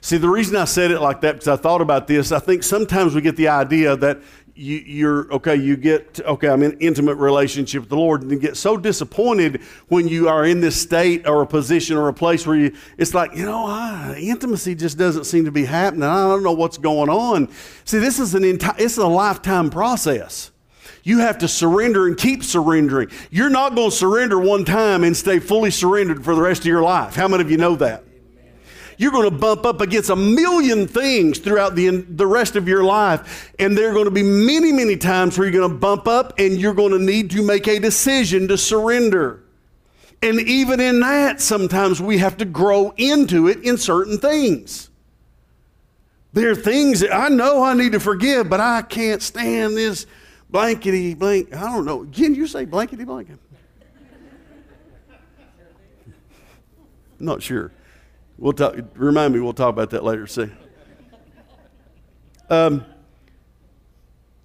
See, 0.00 0.17
the 0.17 0.29
reason 0.29 0.57
I 0.57 0.64
said 0.64 0.91
it 0.91 1.00
like 1.00 1.21
that, 1.23 1.33
because 1.33 1.49
I 1.49 1.57
thought 1.57 1.81
about 1.81 2.07
this, 2.07 2.33
I 2.33 2.38
think 2.38 2.62
sometimes 2.62 3.14
we 3.14 3.21
get 3.21 3.37
the 3.37 3.49
idea 3.49 3.97
that 3.97 4.21
you, 4.56 5.08
are 5.08 5.32
okay, 5.34 5.56
you 5.56 5.76
get, 5.76 6.20
okay, 6.20 6.49
I'm 6.49 6.62
in 6.62 6.78
intimate 6.78 7.16
relationship 7.16 7.82
with 7.82 7.88
the 7.90 7.96
Lord, 7.96 8.23
and 8.23 8.30
you 8.30 8.38
get 8.38 8.56
so 8.56 8.76
disappointed 8.76 9.61
when 9.88 10.06
you 10.06 10.28
are 10.28 10.44
in 10.44 10.61
this 10.61 10.80
state 10.80 11.26
or 11.26 11.42
a 11.42 11.46
position 11.46 11.96
or 11.96 12.08
a 12.08 12.14
place 12.14 12.46
where 12.46 12.56
you, 12.56 12.76
it's 12.96 13.14
like, 13.14 13.34
you 13.34 13.44
know, 13.44 13.64
ah, 13.66 14.14
intimacy 14.14 14.75
just 14.75 14.96
doesn't 14.96 15.25
seem 15.25 15.44
to 15.44 15.52
be 15.52 15.64
happening. 15.64 16.04
I 16.04 16.28
don't 16.28 16.42
know 16.42 16.52
what's 16.52 16.78
going 16.78 17.08
on. 17.08 17.49
See, 17.84 17.99
this 17.99 18.18
is 18.18 18.34
an 18.34 18.44
entire, 18.44 18.76
it's 18.78 18.96
a 18.96 19.06
lifetime 19.06 19.70
process. 19.70 20.52
You 21.02 21.18
have 21.18 21.38
to 21.38 21.49
surrender 21.49 22.06
and 22.06 22.16
keep 22.16 22.42
surrendering. 22.42 23.11
You're 23.30 23.50
not 23.50 23.75
going 23.75 23.90
to 23.90 23.96
surrender 23.96 24.38
one 24.38 24.64
time 24.64 25.04
and 25.04 25.16
stay 25.16 25.38
fully 25.38 25.70
surrendered 25.70 26.25
for 26.25 26.34
the 26.34 26.40
rest 26.40 26.61
of 26.62 26.66
your 26.66 26.82
life. 26.82 27.14
How 27.14 27.28
many 27.28 27.42
of 27.42 27.50
you 27.50 27.58
know 27.58 27.76
that? 27.76 28.04
You're 28.98 29.12
going 29.12 29.30
to 29.30 29.36
bump 29.36 29.64
up 29.64 29.80
against 29.80 30.10
a 30.10 30.16
million 30.16 30.86
things 30.86 31.38
throughout 31.38 31.74
the, 31.74 31.88
the 31.88 32.26
rest 32.26 32.56
of 32.56 32.68
your 32.68 32.84
life. 32.84 33.52
And 33.58 33.76
there 33.76 33.90
are 33.90 33.92
going 33.92 34.06
to 34.06 34.10
be 34.10 34.22
many, 34.22 34.72
many 34.72 34.96
times 34.96 35.38
where 35.38 35.48
you're 35.48 35.60
going 35.60 35.72
to 35.72 35.78
bump 35.78 36.06
up 36.06 36.34
and 36.38 36.60
you're 36.60 36.74
going 36.74 36.92
to 36.92 36.98
need 36.98 37.30
to 37.32 37.42
make 37.42 37.66
a 37.66 37.78
decision 37.78 38.48
to 38.48 38.58
surrender. 38.58 39.42
And 40.22 40.40
even 40.40 40.80
in 40.80 41.00
that, 41.00 41.40
sometimes 41.40 42.00
we 42.00 42.18
have 42.18 42.36
to 42.38 42.44
grow 42.44 42.94
into 42.96 43.48
it 43.48 43.62
in 43.62 43.76
certain 43.76 44.18
things. 44.18 44.90
There 46.32 46.50
are 46.50 46.56
things 46.56 47.00
that 47.00 47.14
I 47.14 47.28
know 47.28 47.62
I 47.62 47.74
need 47.74 47.92
to 47.92 48.00
forgive, 48.00 48.48
but 48.48 48.58
I 48.58 48.82
can't 48.82 49.22
stand 49.22 49.76
this 49.76 50.06
blankety 50.50 51.14
blank. 51.14 51.54
I 51.54 51.60
don't 51.60 51.84
know. 51.84 52.06
Can 52.10 52.34
you 52.34 52.46
say 52.46 52.64
blankety 52.64 53.04
blanket? 53.04 53.38
Not 57.20 57.42
sure. 57.42 57.70
We'll 58.38 58.53
talk. 58.53 58.76
Remind 58.95 59.35
me. 59.35 59.41
We'll 59.41 59.53
talk 59.53 59.71
about 59.71 59.91
that 59.91 60.05
later. 60.05 60.26
See. 60.26 60.50
Um, 62.50 62.85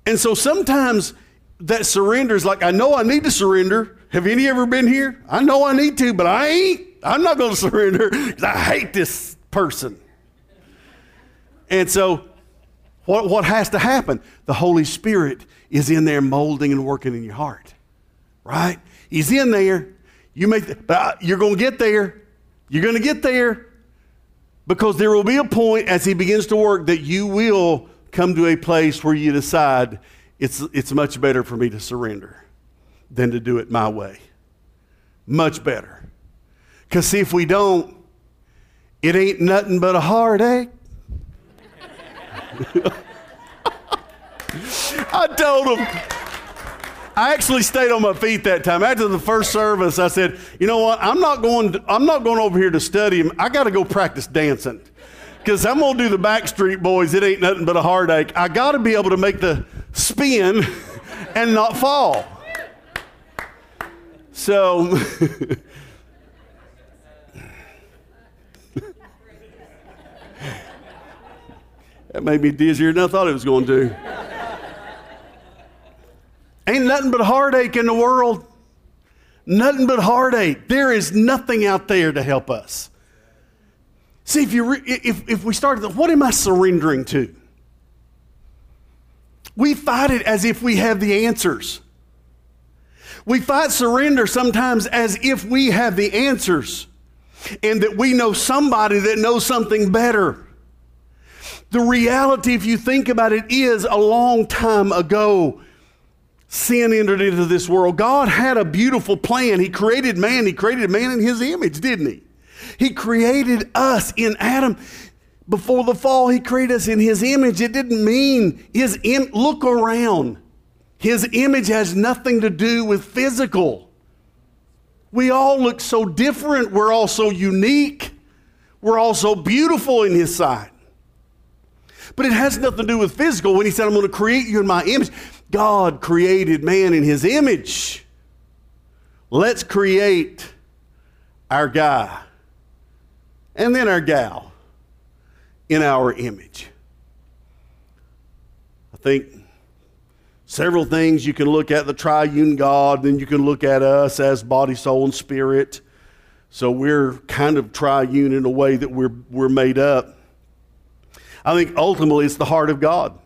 and 0.05 0.19
so 0.19 0.33
sometimes 0.33 1.13
that 1.61 1.85
surrender 1.85 2.35
is 2.35 2.45
like, 2.45 2.63
I 2.63 2.71
know 2.71 2.95
I 2.95 3.03
need 3.03 3.23
to 3.25 3.31
surrender. 3.31 3.97
Have 4.09 4.25
any 4.25 4.47
ever 4.47 4.65
been 4.65 4.87
here? 4.87 5.23
I 5.29 5.43
know 5.43 5.65
I 5.65 5.73
need 5.73 5.97
to, 5.99 6.13
but 6.13 6.25
I 6.25 6.47
ain't. 6.47 6.87
I'm 7.03 7.23
not 7.23 7.37
going 7.37 7.51
to 7.55 7.55
surrender 7.55 8.09
because 8.09 8.43
I 8.43 8.57
hate 8.57 8.93
this 8.93 9.37
person. 9.51 9.99
And 11.69 11.89
so, 11.89 12.25
what, 13.05 13.29
what 13.29 13.45
has 13.45 13.69
to 13.69 13.79
happen? 13.79 14.21
The 14.45 14.53
Holy 14.53 14.83
Spirit 14.83 15.45
is 15.69 15.89
in 15.89 16.05
there 16.05 16.21
molding 16.21 16.71
and 16.71 16.85
working 16.85 17.13
in 17.13 17.23
your 17.23 17.35
heart, 17.35 17.73
right? 18.43 18.79
He's 19.09 19.31
in 19.31 19.51
there. 19.51 19.89
You 20.33 20.47
make, 20.47 20.65
the, 20.65 20.75
but 20.75 21.21
you're 21.21 21.37
going 21.37 21.53
to 21.55 21.59
get 21.59 21.77
there. 21.77 22.21
You're 22.69 22.83
going 22.83 22.95
to 22.95 23.01
get 23.01 23.21
there 23.21 23.68
because 24.69 24.97
there 24.97 25.09
will 25.09 25.23
be 25.23 25.37
a 25.37 25.43
point 25.43 25.89
as 25.89 26.05
He 26.05 26.13
begins 26.13 26.45
to 26.47 26.55
work 26.55 26.85
that 26.85 26.99
you 26.99 27.25
will 27.25 27.89
come 28.11 28.35
to 28.35 28.45
a 28.45 28.55
place 28.55 29.03
where 29.03 29.15
you 29.15 29.31
decide 29.31 29.99
it's, 30.37 30.61
it's 30.71 30.93
much 30.93 31.19
better 31.19 31.43
for 31.43 31.57
me 31.57 31.71
to 31.71 31.79
surrender 31.79 32.45
than 33.09 33.31
to 33.31 33.39
do 33.39 33.57
it 33.57 33.71
my 33.71 33.89
way. 33.89 34.19
Much 35.25 35.63
better. 35.63 36.07
Because, 36.87 37.07
see, 37.07 37.19
if 37.19 37.33
we 37.33 37.45
don't, 37.45 37.97
it 39.01 39.15
ain't 39.15 39.41
nothing 39.41 39.79
but 39.79 39.95
a 39.95 39.99
heartache. 39.99 40.69
I 45.11 45.27
told 45.35 45.79
him. 45.79 46.18
I 47.19 47.33
actually 47.33 47.63
stayed 47.63 47.91
on 47.91 48.01
my 48.01 48.13
feet 48.13 48.45
that 48.45 48.63
time. 48.63 48.81
After 48.81 49.09
the 49.09 49.19
first 49.19 49.51
service, 49.51 49.99
I 49.99 50.07
said, 50.07 50.39
"You 50.57 50.67
know 50.67 50.77
what? 50.77 50.99
I'm 51.01 51.19
not 51.19 51.41
going. 51.41 51.73
To, 51.73 51.83
I'm 51.85 52.05
not 52.05 52.23
going 52.23 52.39
over 52.39 52.57
here 52.57 52.71
to 52.71 52.79
study. 52.79 53.29
I 53.37 53.49
got 53.49 53.65
to 53.65 53.71
go 53.71 53.83
practice 53.83 54.25
dancing 54.25 54.79
because 55.39 55.65
I'm 55.65 55.81
to 55.81 55.93
do 55.95 56.07
the 56.07 56.17
Backstreet 56.17 56.81
Boys. 56.81 57.13
It 57.13 57.21
ain't 57.21 57.41
nothing 57.41 57.65
but 57.65 57.75
a 57.75 57.81
heartache. 57.81 58.31
I 58.37 58.47
got 58.47 58.71
to 58.71 58.79
be 58.79 58.95
able 58.95 59.09
to 59.09 59.17
make 59.17 59.41
the 59.41 59.65
spin 59.91 60.63
and 61.35 61.53
not 61.53 61.75
fall." 61.75 62.25
So. 64.31 64.87
that 72.13 72.23
made 72.23 72.39
me 72.39 72.53
dizzier 72.53 72.93
than 72.93 73.03
I 73.03 73.07
thought 73.07 73.27
it 73.27 73.33
was 73.33 73.43
going 73.43 73.65
to. 73.65 74.18
Ain't 76.69 76.85
nothing 76.85 77.09
but 77.09 77.21
heartache 77.21 77.75
in 77.75 77.87
the 77.87 77.93
world. 77.93 78.45
Nothing 79.43 79.87
but 79.87 79.97
heartache. 79.97 80.67
There 80.67 80.93
is 80.93 81.11
nothing 81.11 81.65
out 81.65 81.87
there 81.87 82.11
to 82.11 82.21
help 82.21 82.51
us. 82.51 82.91
See, 84.23 84.43
if, 84.43 84.53
you 84.53 84.73
re- 84.73 84.81
if, 84.85 85.27
if 85.27 85.43
we 85.43 85.55
started, 85.55 85.95
what 85.95 86.11
am 86.11 86.21
I 86.21 86.29
surrendering 86.29 87.05
to? 87.05 87.35
We 89.55 89.73
fight 89.73 90.11
it 90.11 90.21
as 90.21 90.45
if 90.45 90.61
we 90.61 90.75
have 90.75 90.99
the 90.99 91.25
answers. 91.25 91.81
We 93.25 93.39
fight 93.39 93.71
surrender 93.71 94.27
sometimes 94.27 94.85
as 94.85 95.17
if 95.23 95.43
we 95.45 95.71
have 95.71 95.95
the 95.95 96.13
answers 96.13 96.85
and 97.63 97.81
that 97.81 97.97
we 97.97 98.13
know 98.13 98.33
somebody 98.33 98.99
that 98.99 99.17
knows 99.17 99.43
something 99.43 99.91
better. 99.91 100.45
The 101.71 101.81
reality, 101.81 102.53
if 102.53 102.65
you 102.65 102.77
think 102.77 103.09
about 103.09 103.33
it, 103.33 103.45
is 103.49 103.85
a 103.85 103.97
long 103.97 104.45
time 104.45 104.91
ago, 104.91 105.61
sin 106.49 106.91
entered 106.91 107.21
into 107.21 107.45
this 107.45 107.69
world. 107.69 107.95
God 107.95 108.27
had 108.27 108.57
a 108.57 108.65
beautiful 108.65 109.15
plan. 109.15 109.59
He 109.59 109.69
created 109.69 110.17
man, 110.17 110.45
He 110.45 110.51
created 110.53 110.89
man 110.89 111.11
in 111.11 111.21
His 111.21 111.41
image, 111.41 111.79
didn't 111.79 112.07
He? 112.07 112.23
He 112.77 112.89
created 112.89 113.69
us 113.73 114.11
in 114.17 114.35
Adam. 114.39 114.75
Before 115.47 115.83
the 115.83 115.95
fall, 115.95 116.27
He 116.27 116.39
created 116.39 116.75
us 116.75 116.87
in 116.87 116.99
His 116.99 117.23
image. 117.23 117.61
It 117.61 117.71
didn't 117.71 118.03
mean 118.03 118.65
His 118.73 118.99
Im- 119.03 119.29
look 119.31 119.63
around. 119.63 120.37
His 120.97 121.29
image 121.31 121.67
has 121.67 121.95
nothing 121.95 122.41
to 122.41 122.49
do 122.49 122.83
with 122.83 123.05
physical. 123.05 123.89
We 125.11 125.31
all 125.31 125.59
look 125.59 125.79
so 125.79 126.03
different. 126.03 126.71
We're 126.71 126.91
all 126.91 127.07
so 127.07 127.29
unique. 127.29 128.11
We're 128.81 128.99
all 128.99 129.13
so 129.13 129.35
beautiful 129.35 130.03
in 130.03 130.13
His 130.13 130.35
sight. 130.35 130.71
But 132.15 132.25
it 132.25 132.33
has 132.33 132.57
nothing 132.57 132.79
to 132.79 132.87
do 132.87 132.97
with 132.97 133.15
physical. 133.15 133.53
When 133.55 133.65
He 133.65 133.71
said, 133.71 133.85
I'm 133.85 133.93
going 133.93 134.03
to 134.03 134.09
create 134.09 134.47
you 134.47 134.59
in 134.59 134.67
my 134.67 134.83
image, 134.83 135.11
God 135.51 136.01
created 136.01 136.63
man 136.63 136.93
in 136.93 137.03
his 137.03 137.25
image. 137.25 138.05
Let's 139.31 139.63
create 139.63 140.53
our 141.49 141.67
guy 141.67 142.23
and 143.55 143.75
then 143.75 143.87
our 143.87 144.01
gal 144.01 144.51
in 145.67 145.81
our 145.81 146.13
image. 146.13 146.67
I 148.93 148.97
think 148.97 149.27
several 150.45 150.85
things 150.85 151.25
you 151.25 151.33
can 151.33 151.47
look 151.47 151.71
at 151.71 151.87
the 151.87 151.93
triune 151.93 152.55
God, 152.55 153.03
then 153.03 153.19
you 153.19 153.25
can 153.25 153.43
look 153.45 153.63
at 153.63 153.81
us 153.81 154.19
as 154.19 154.43
body, 154.43 154.75
soul, 154.75 155.05
and 155.05 155.13
spirit. 155.13 155.81
So 156.51 156.69
we're 156.71 157.13
kind 157.27 157.57
of 157.57 157.71
triune 157.71 158.33
in 158.33 158.45
a 158.45 158.49
way 158.49 158.75
that 158.75 158.89
we're, 158.89 159.13
we're 159.29 159.49
made 159.49 159.77
up. 159.77 160.18
I 161.43 161.53
think 161.55 161.77
ultimately 161.77 162.25
it's 162.25 162.37
the 162.37 162.45
heart 162.45 162.69
of 162.69 162.79
God. 162.79 163.17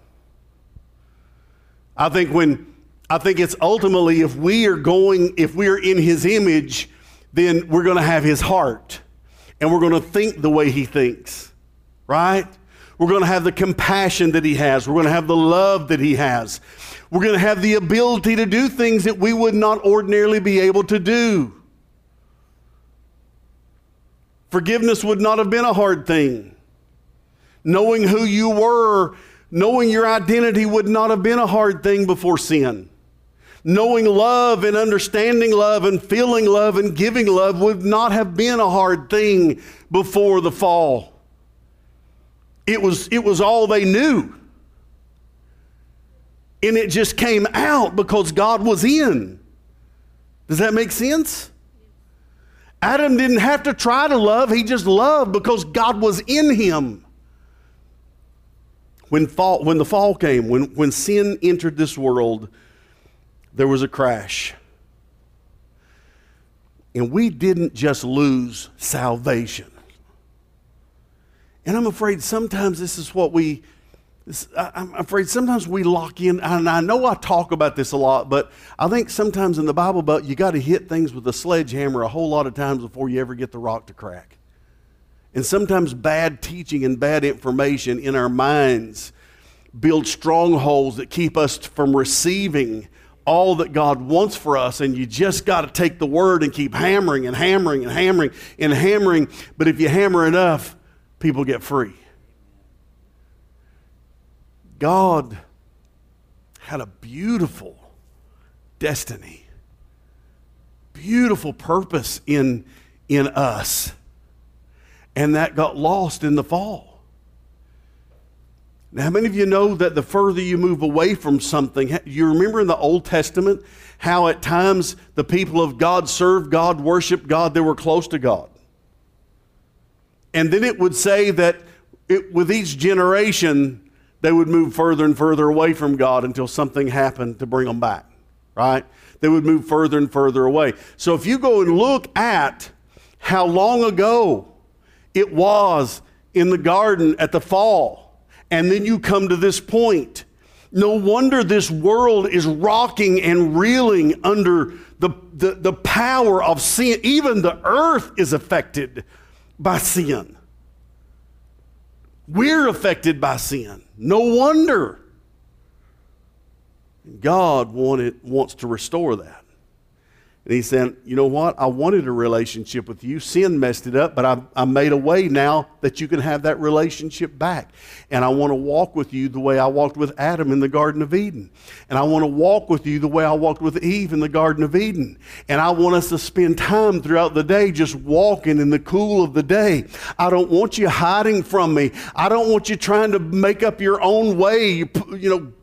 I 1.96 2.10
think 2.10 2.32
when 2.32 2.74
I 3.10 3.18
think 3.18 3.40
it's 3.40 3.56
ultimately 3.62 4.22
if 4.22 4.36
we 4.36 4.66
are 4.68 4.78
going, 4.78 5.34
if 5.38 5.56
we 5.56 5.68
are 5.68 5.78
in 5.78 5.98
his 5.98 6.26
image, 6.26 6.90
then 7.32 7.68
we're 7.68 7.84
going 7.84 7.98
to 7.98 8.04
have 8.04 8.24
his 8.24 8.42
heart 8.42 9.02
and 9.60 9.72
we're 9.72 9.80
going 9.80 9.94
to 9.94 10.02
think 10.02 10.42
the 10.42 10.50
way 10.50 10.72
he 10.72 10.86
thinks, 10.86 11.52
right? 12.08 12.48
We're 12.98 13.08
going 13.08 13.22
to 13.22 13.28
have 13.28 13.44
the 13.44 13.52
compassion 13.52 14.32
that 14.32 14.46
he 14.46 14.56
has. 14.56 14.88
We're 14.88 14.96
going 14.96 15.06
to 15.06 15.12
have 15.12 15.28
the 15.28 15.36
love 15.36 15.90
that 15.90 16.00
he 16.00 16.16
has. 16.16 16.62
We're 17.10 17.22
going 17.22 17.34
to 17.34 17.40
have 17.40 17.62
the 17.62 17.76
ability 17.76 18.36
to 18.38 18.46
do 18.46 18.70
things 18.70 19.04
that 19.04 19.18
we 19.18 19.34
would 19.34 19.54
not 19.54 19.84
ordinarily 19.84 20.40
be 20.40 20.60
able 20.60 20.84
to 20.86 21.00
do. 21.00 21.54
Forgiveness 24.50 25.04
would 25.04 25.20
not 25.20 25.38
have 25.40 25.50
been 25.50 25.66
a 25.66 25.74
hard 25.74 26.06
thing. 26.06 26.56
Knowing 27.64 28.04
who 28.04 28.24
you 28.24 28.50
were 28.50 29.16
Knowing 29.56 29.92
your 29.92 30.08
identity 30.08 30.66
would 30.66 30.88
not 30.88 31.12
have 31.12 31.22
been 31.22 31.38
a 31.38 31.46
hard 31.46 31.84
thing 31.84 32.08
before 32.08 32.40
sin. 32.40 32.90
Knowing 33.64 34.04
love 34.04 34.64
and 34.64 34.76
understanding 34.76 35.52
love 35.52 35.86
and 35.86 36.02
feeling 36.02 36.48
love 36.48 36.78
and 36.78 36.96
giving 36.98 37.28
love 37.28 37.62
would 37.62 37.84
not 37.86 38.12
have 38.12 38.36
been 38.36 38.60
a 38.60 38.68
hard 38.68 39.12
thing 39.12 39.62
before 39.92 40.42
the 40.42 40.52
fall. 40.52 41.14
It 42.66 42.82
was, 42.82 43.08
it 43.10 43.24
was 43.24 43.42
all 43.42 43.68
they 43.68 43.86
knew. 43.86 44.34
And 46.64 46.76
it 46.76 46.90
just 46.90 47.16
came 47.16 47.46
out 47.54 47.96
because 47.96 48.32
God 48.32 48.66
was 48.66 48.84
in. 48.84 49.40
Does 50.48 50.58
that 50.58 50.74
make 50.74 50.92
sense? 50.92 51.52
Adam 52.82 53.18
didn't 53.18 53.38
have 53.38 53.62
to 53.64 53.74
try 53.76 54.08
to 54.08 54.18
love, 54.18 54.50
he 54.50 54.64
just 54.64 54.88
loved 54.88 55.32
because 55.32 55.64
God 55.64 56.02
was 56.02 56.22
in 56.22 56.56
him. 56.56 57.03
When, 59.14 59.28
fall, 59.28 59.64
when 59.64 59.78
the 59.78 59.86
fall 59.86 60.16
came, 60.16 60.50
when, 60.50 60.74
when 60.74 60.92
sin 60.92 61.38
entered 61.44 61.78
this 61.78 61.96
world, 61.96 62.50
there 63.54 63.68
was 63.68 63.84
a 63.84 63.88
crash. 63.88 64.56
And 66.96 67.12
we 67.12 67.30
didn't 67.30 67.76
just 67.76 68.04
lose 68.04 68.72
salvation. 68.78 69.72
And 71.64 71.78
I'm 71.78 71.86
afraid 71.86 72.24
sometimes 72.24 72.80
this 72.80 72.98
is 72.98 73.14
what 73.14 73.32
we, 73.32 73.62
this, 74.26 74.48
I'm 74.58 74.96
afraid 74.96 75.30
sometimes 75.30 75.68
we 75.68 75.84
lock 75.84 76.20
in, 76.20 76.40
and 76.40 76.68
I 76.68 76.82
know 76.82 77.06
I 77.06 77.14
talk 77.14 77.52
about 77.52 77.76
this 77.76 77.92
a 77.92 77.98
lot, 77.98 78.30
but 78.32 78.52
I 78.80 78.88
think 78.88 79.12
sometimes 79.12 79.60
in 79.60 79.68
the 79.68 79.76
Bible, 79.76 80.02
but 80.02 80.24
you 80.24 80.34
got 80.34 80.52
to 80.56 80.60
hit 80.60 80.90
things 80.90 81.14
with 81.14 81.28
a 81.28 81.34
sledgehammer 81.34 82.02
a 82.02 82.08
whole 82.08 82.30
lot 82.30 82.48
of 82.48 82.56
times 82.56 82.82
before 82.82 83.10
you 83.10 83.22
ever 83.22 83.36
get 83.36 83.52
the 83.52 83.60
rock 83.60 83.86
to 83.86 83.94
crack. 83.94 84.40
And 85.34 85.46
sometimes 85.46 85.94
bad 85.94 86.42
teaching 86.42 86.86
and 86.86 87.00
bad 87.00 87.26
information 87.26 88.00
in 88.00 88.16
our 88.16 88.30
minds 88.30 89.14
build 89.78 90.06
strongholds 90.06 90.98
that 90.98 91.10
keep 91.10 91.36
us 91.36 91.58
from 91.58 91.96
receiving 91.96 92.88
all 93.26 93.56
that 93.56 93.72
God 93.72 94.02
wants 94.02 94.36
for 94.36 94.58
us, 94.58 94.82
and 94.82 94.98
you 94.98 95.06
just 95.06 95.46
got 95.46 95.62
to 95.62 95.68
take 95.68 95.98
the 95.98 96.06
word 96.06 96.44
and 96.44 96.52
keep 96.52 96.76
hammering 96.76 97.26
and 97.26 97.36
hammering 97.36 97.84
and 97.84 97.92
hammering 97.92 98.32
and 98.60 98.74
hammering. 98.74 99.30
But 99.58 99.68
if 99.68 99.80
you 99.80 99.88
hammer 99.88 100.28
enough, 100.28 100.76
people 101.20 101.46
get 101.46 101.64
free. 101.64 101.94
God 104.78 105.38
had 106.60 106.82
a 106.82 106.86
beautiful 106.86 107.80
destiny, 108.80 109.46
beautiful 110.92 111.54
purpose 111.54 112.20
in, 112.28 112.66
in 113.08 113.28
us 113.28 113.94
and 115.16 115.36
that 115.36 115.56
got 115.56 115.78
lost 115.78 116.24
in 116.24 116.36
the 116.36 116.44
fall. 116.44 116.94
Now, 118.92 119.04
how 119.04 119.10
many 119.10 119.26
of 119.26 119.36
you 119.36 119.48
know 119.48 119.74
that 119.76 119.96
the 119.96 120.04
further 120.04 120.42
you 120.42 120.58
move 120.58 120.84
away 120.84 121.16
from 121.16 121.40
something, 121.40 121.98
you 122.06 122.28
remember 122.28 122.62
in 122.62 122.68
the 122.68 122.78
Old 122.78 123.06
Testament 123.06 123.64
how 123.98 124.28
at 124.28 124.42
times 124.42 124.96
the 125.16 125.24
people 125.24 125.62
of 125.62 125.80
God 125.80 126.08
served 126.08 126.52
God, 126.52 126.80
worshiped 126.80 127.28
God, 127.28 127.56
they 127.56 127.60
were 127.60 127.74
close 127.74 128.08
to 128.10 128.20
God. 128.20 128.50
And 130.34 130.52
then 130.52 130.64
it 130.64 130.78
would 130.78 130.96
say 130.96 131.32
that 131.32 131.58
it, 132.08 132.32
with 132.34 132.52
each 132.52 132.78
generation, 132.78 133.90
they 134.22 134.32
would 134.32 134.48
move 134.48 134.76
further 134.76 135.06
and 135.06 135.18
further 135.18 135.50
away 135.50 135.74
from 135.74 135.98
God 135.98 136.24
until 136.24 136.48
something 136.48 136.88
happened 136.88 137.40
to 137.40 137.48
bring 137.48 137.68
them 137.68 137.80
back, 137.80 138.06
right? 138.56 138.86
They 139.22 139.28
would 139.28 139.44
move 139.44 139.68
further 139.68 139.98
and 139.98 140.12
further 140.12 140.46
away. 140.46 140.74
So 140.98 141.16
if 141.16 141.26
you 141.26 141.40
go 141.40 141.62
and 141.62 141.78
look 141.78 142.16
at 142.16 142.70
how 143.18 143.46
long 143.46 143.84
ago 143.84 144.53
it 145.14 145.34
was 145.34 146.02
in 146.34 146.50
the 146.50 146.58
garden 146.58 147.16
at 147.20 147.32
the 147.32 147.42
fall, 147.42 148.20
and 148.50 148.72
then 148.72 148.86
you 148.86 149.00
come 149.00 149.30
to 149.30 149.36
this 149.36 149.60
point. 149.60 150.26
No 150.72 150.96
wonder 150.96 151.44
this 151.44 151.70
world 151.70 152.28
is 152.28 152.48
rocking 152.48 153.22
and 153.22 153.56
reeling 153.58 154.20
under 154.24 154.74
the, 154.98 155.12
the, 155.34 155.54
the 155.54 155.74
power 155.74 156.44
of 156.44 156.60
sin. 156.62 157.00
Even 157.04 157.44
the 157.44 157.60
earth 157.64 158.12
is 158.18 158.34
affected 158.34 159.04
by 159.60 159.78
sin. 159.78 160.36
We're 162.28 162.68
affected 162.68 163.22
by 163.22 163.38
sin. 163.38 163.84
No 163.98 164.20
wonder. 164.20 165.00
God 167.20 167.72
wanted, 167.72 168.24
wants 168.24 168.56
to 168.56 168.68
restore 168.68 169.16
that. 169.18 169.43
And 170.46 170.54
he 170.54 170.62
said, 170.62 170.98
You 171.06 171.16
know 171.16 171.26
what? 171.26 171.56
I 171.58 171.68
wanted 171.68 172.06
a 172.06 172.12
relationship 172.12 172.90
with 172.90 173.02
you. 173.02 173.22
Sin 173.22 173.60
messed 173.60 173.88
it 173.88 173.96
up, 173.96 174.14
but 174.14 174.26
I, 174.26 174.42
I 174.56 174.66
made 174.66 174.92
a 174.92 174.98
way 174.98 175.30
now 175.30 175.68
that 175.80 176.02
you 176.02 176.08
can 176.10 176.20
have 176.20 176.42
that 176.42 176.60
relationship 176.60 177.38
back. 177.38 177.72
And 178.12 178.26
I 178.26 178.28
want 178.28 178.52
to 178.52 178.56
walk 178.56 178.94
with 178.94 179.14
you 179.14 179.30
the 179.30 179.40
way 179.40 179.58
I 179.58 179.68
walked 179.68 179.96
with 179.96 180.14
Adam 180.20 180.52
in 180.52 180.60
the 180.60 180.68
Garden 180.68 181.02
of 181.02 181.14
Eden. 181.14 181.50
And 181.90 181.98
I 181.98 182.04
want 182.04 182.24
to 182.24 182.28
walk 182.28 182.70
with 182.70 182.86
you 182.86 183.00
the 183.00 183.08
way 183.08 183.24
I 183.24 183.32
walked 183.32 183.62
with 183.62 183.82
Eve 183.84 184.12
in 184.12 184.20
the 184.20 184.28
Garden 184.28 184.64
of 184.64 184.76
Eden. 184.76 185.18
And 185.48 185.62
I 185.62 185.72
want 185.72 185.96
us 185.96 186.10
to 186.10 186.18
spend 186.18 186.58
time 186.58 187.02
throughout 187.02 187.34
the 187.34 187.44
day 187.44 187.72
just 187.72 187.96
walking 187.96 188.60
in 188.60 188.70
the 188.70 188.80
cool 188.80 189.24
of 189.24 189.34
the 189.34 189.44
day. 189.44 189.86
I 190.20 190.30
don't 190.30 190.50
want 190.50 190.78
you 190.78 190.90
hiding 190.90 191.44
from 191.44 191.74
me. 191.74 191.92
I 192.16 192.28
don't 192.28 192.52
want 192.52 192.68
you 192.68 192.76
trying 192.76 193.14
to 193.14 193.20
make 193.20 193.64
up 193.64 193.80
your 193.80 194.02
own 194.02 194.38
way. 194.38 194.72
You, 194.72 194.90
you 195.18 195.30
know, 195.30 195.54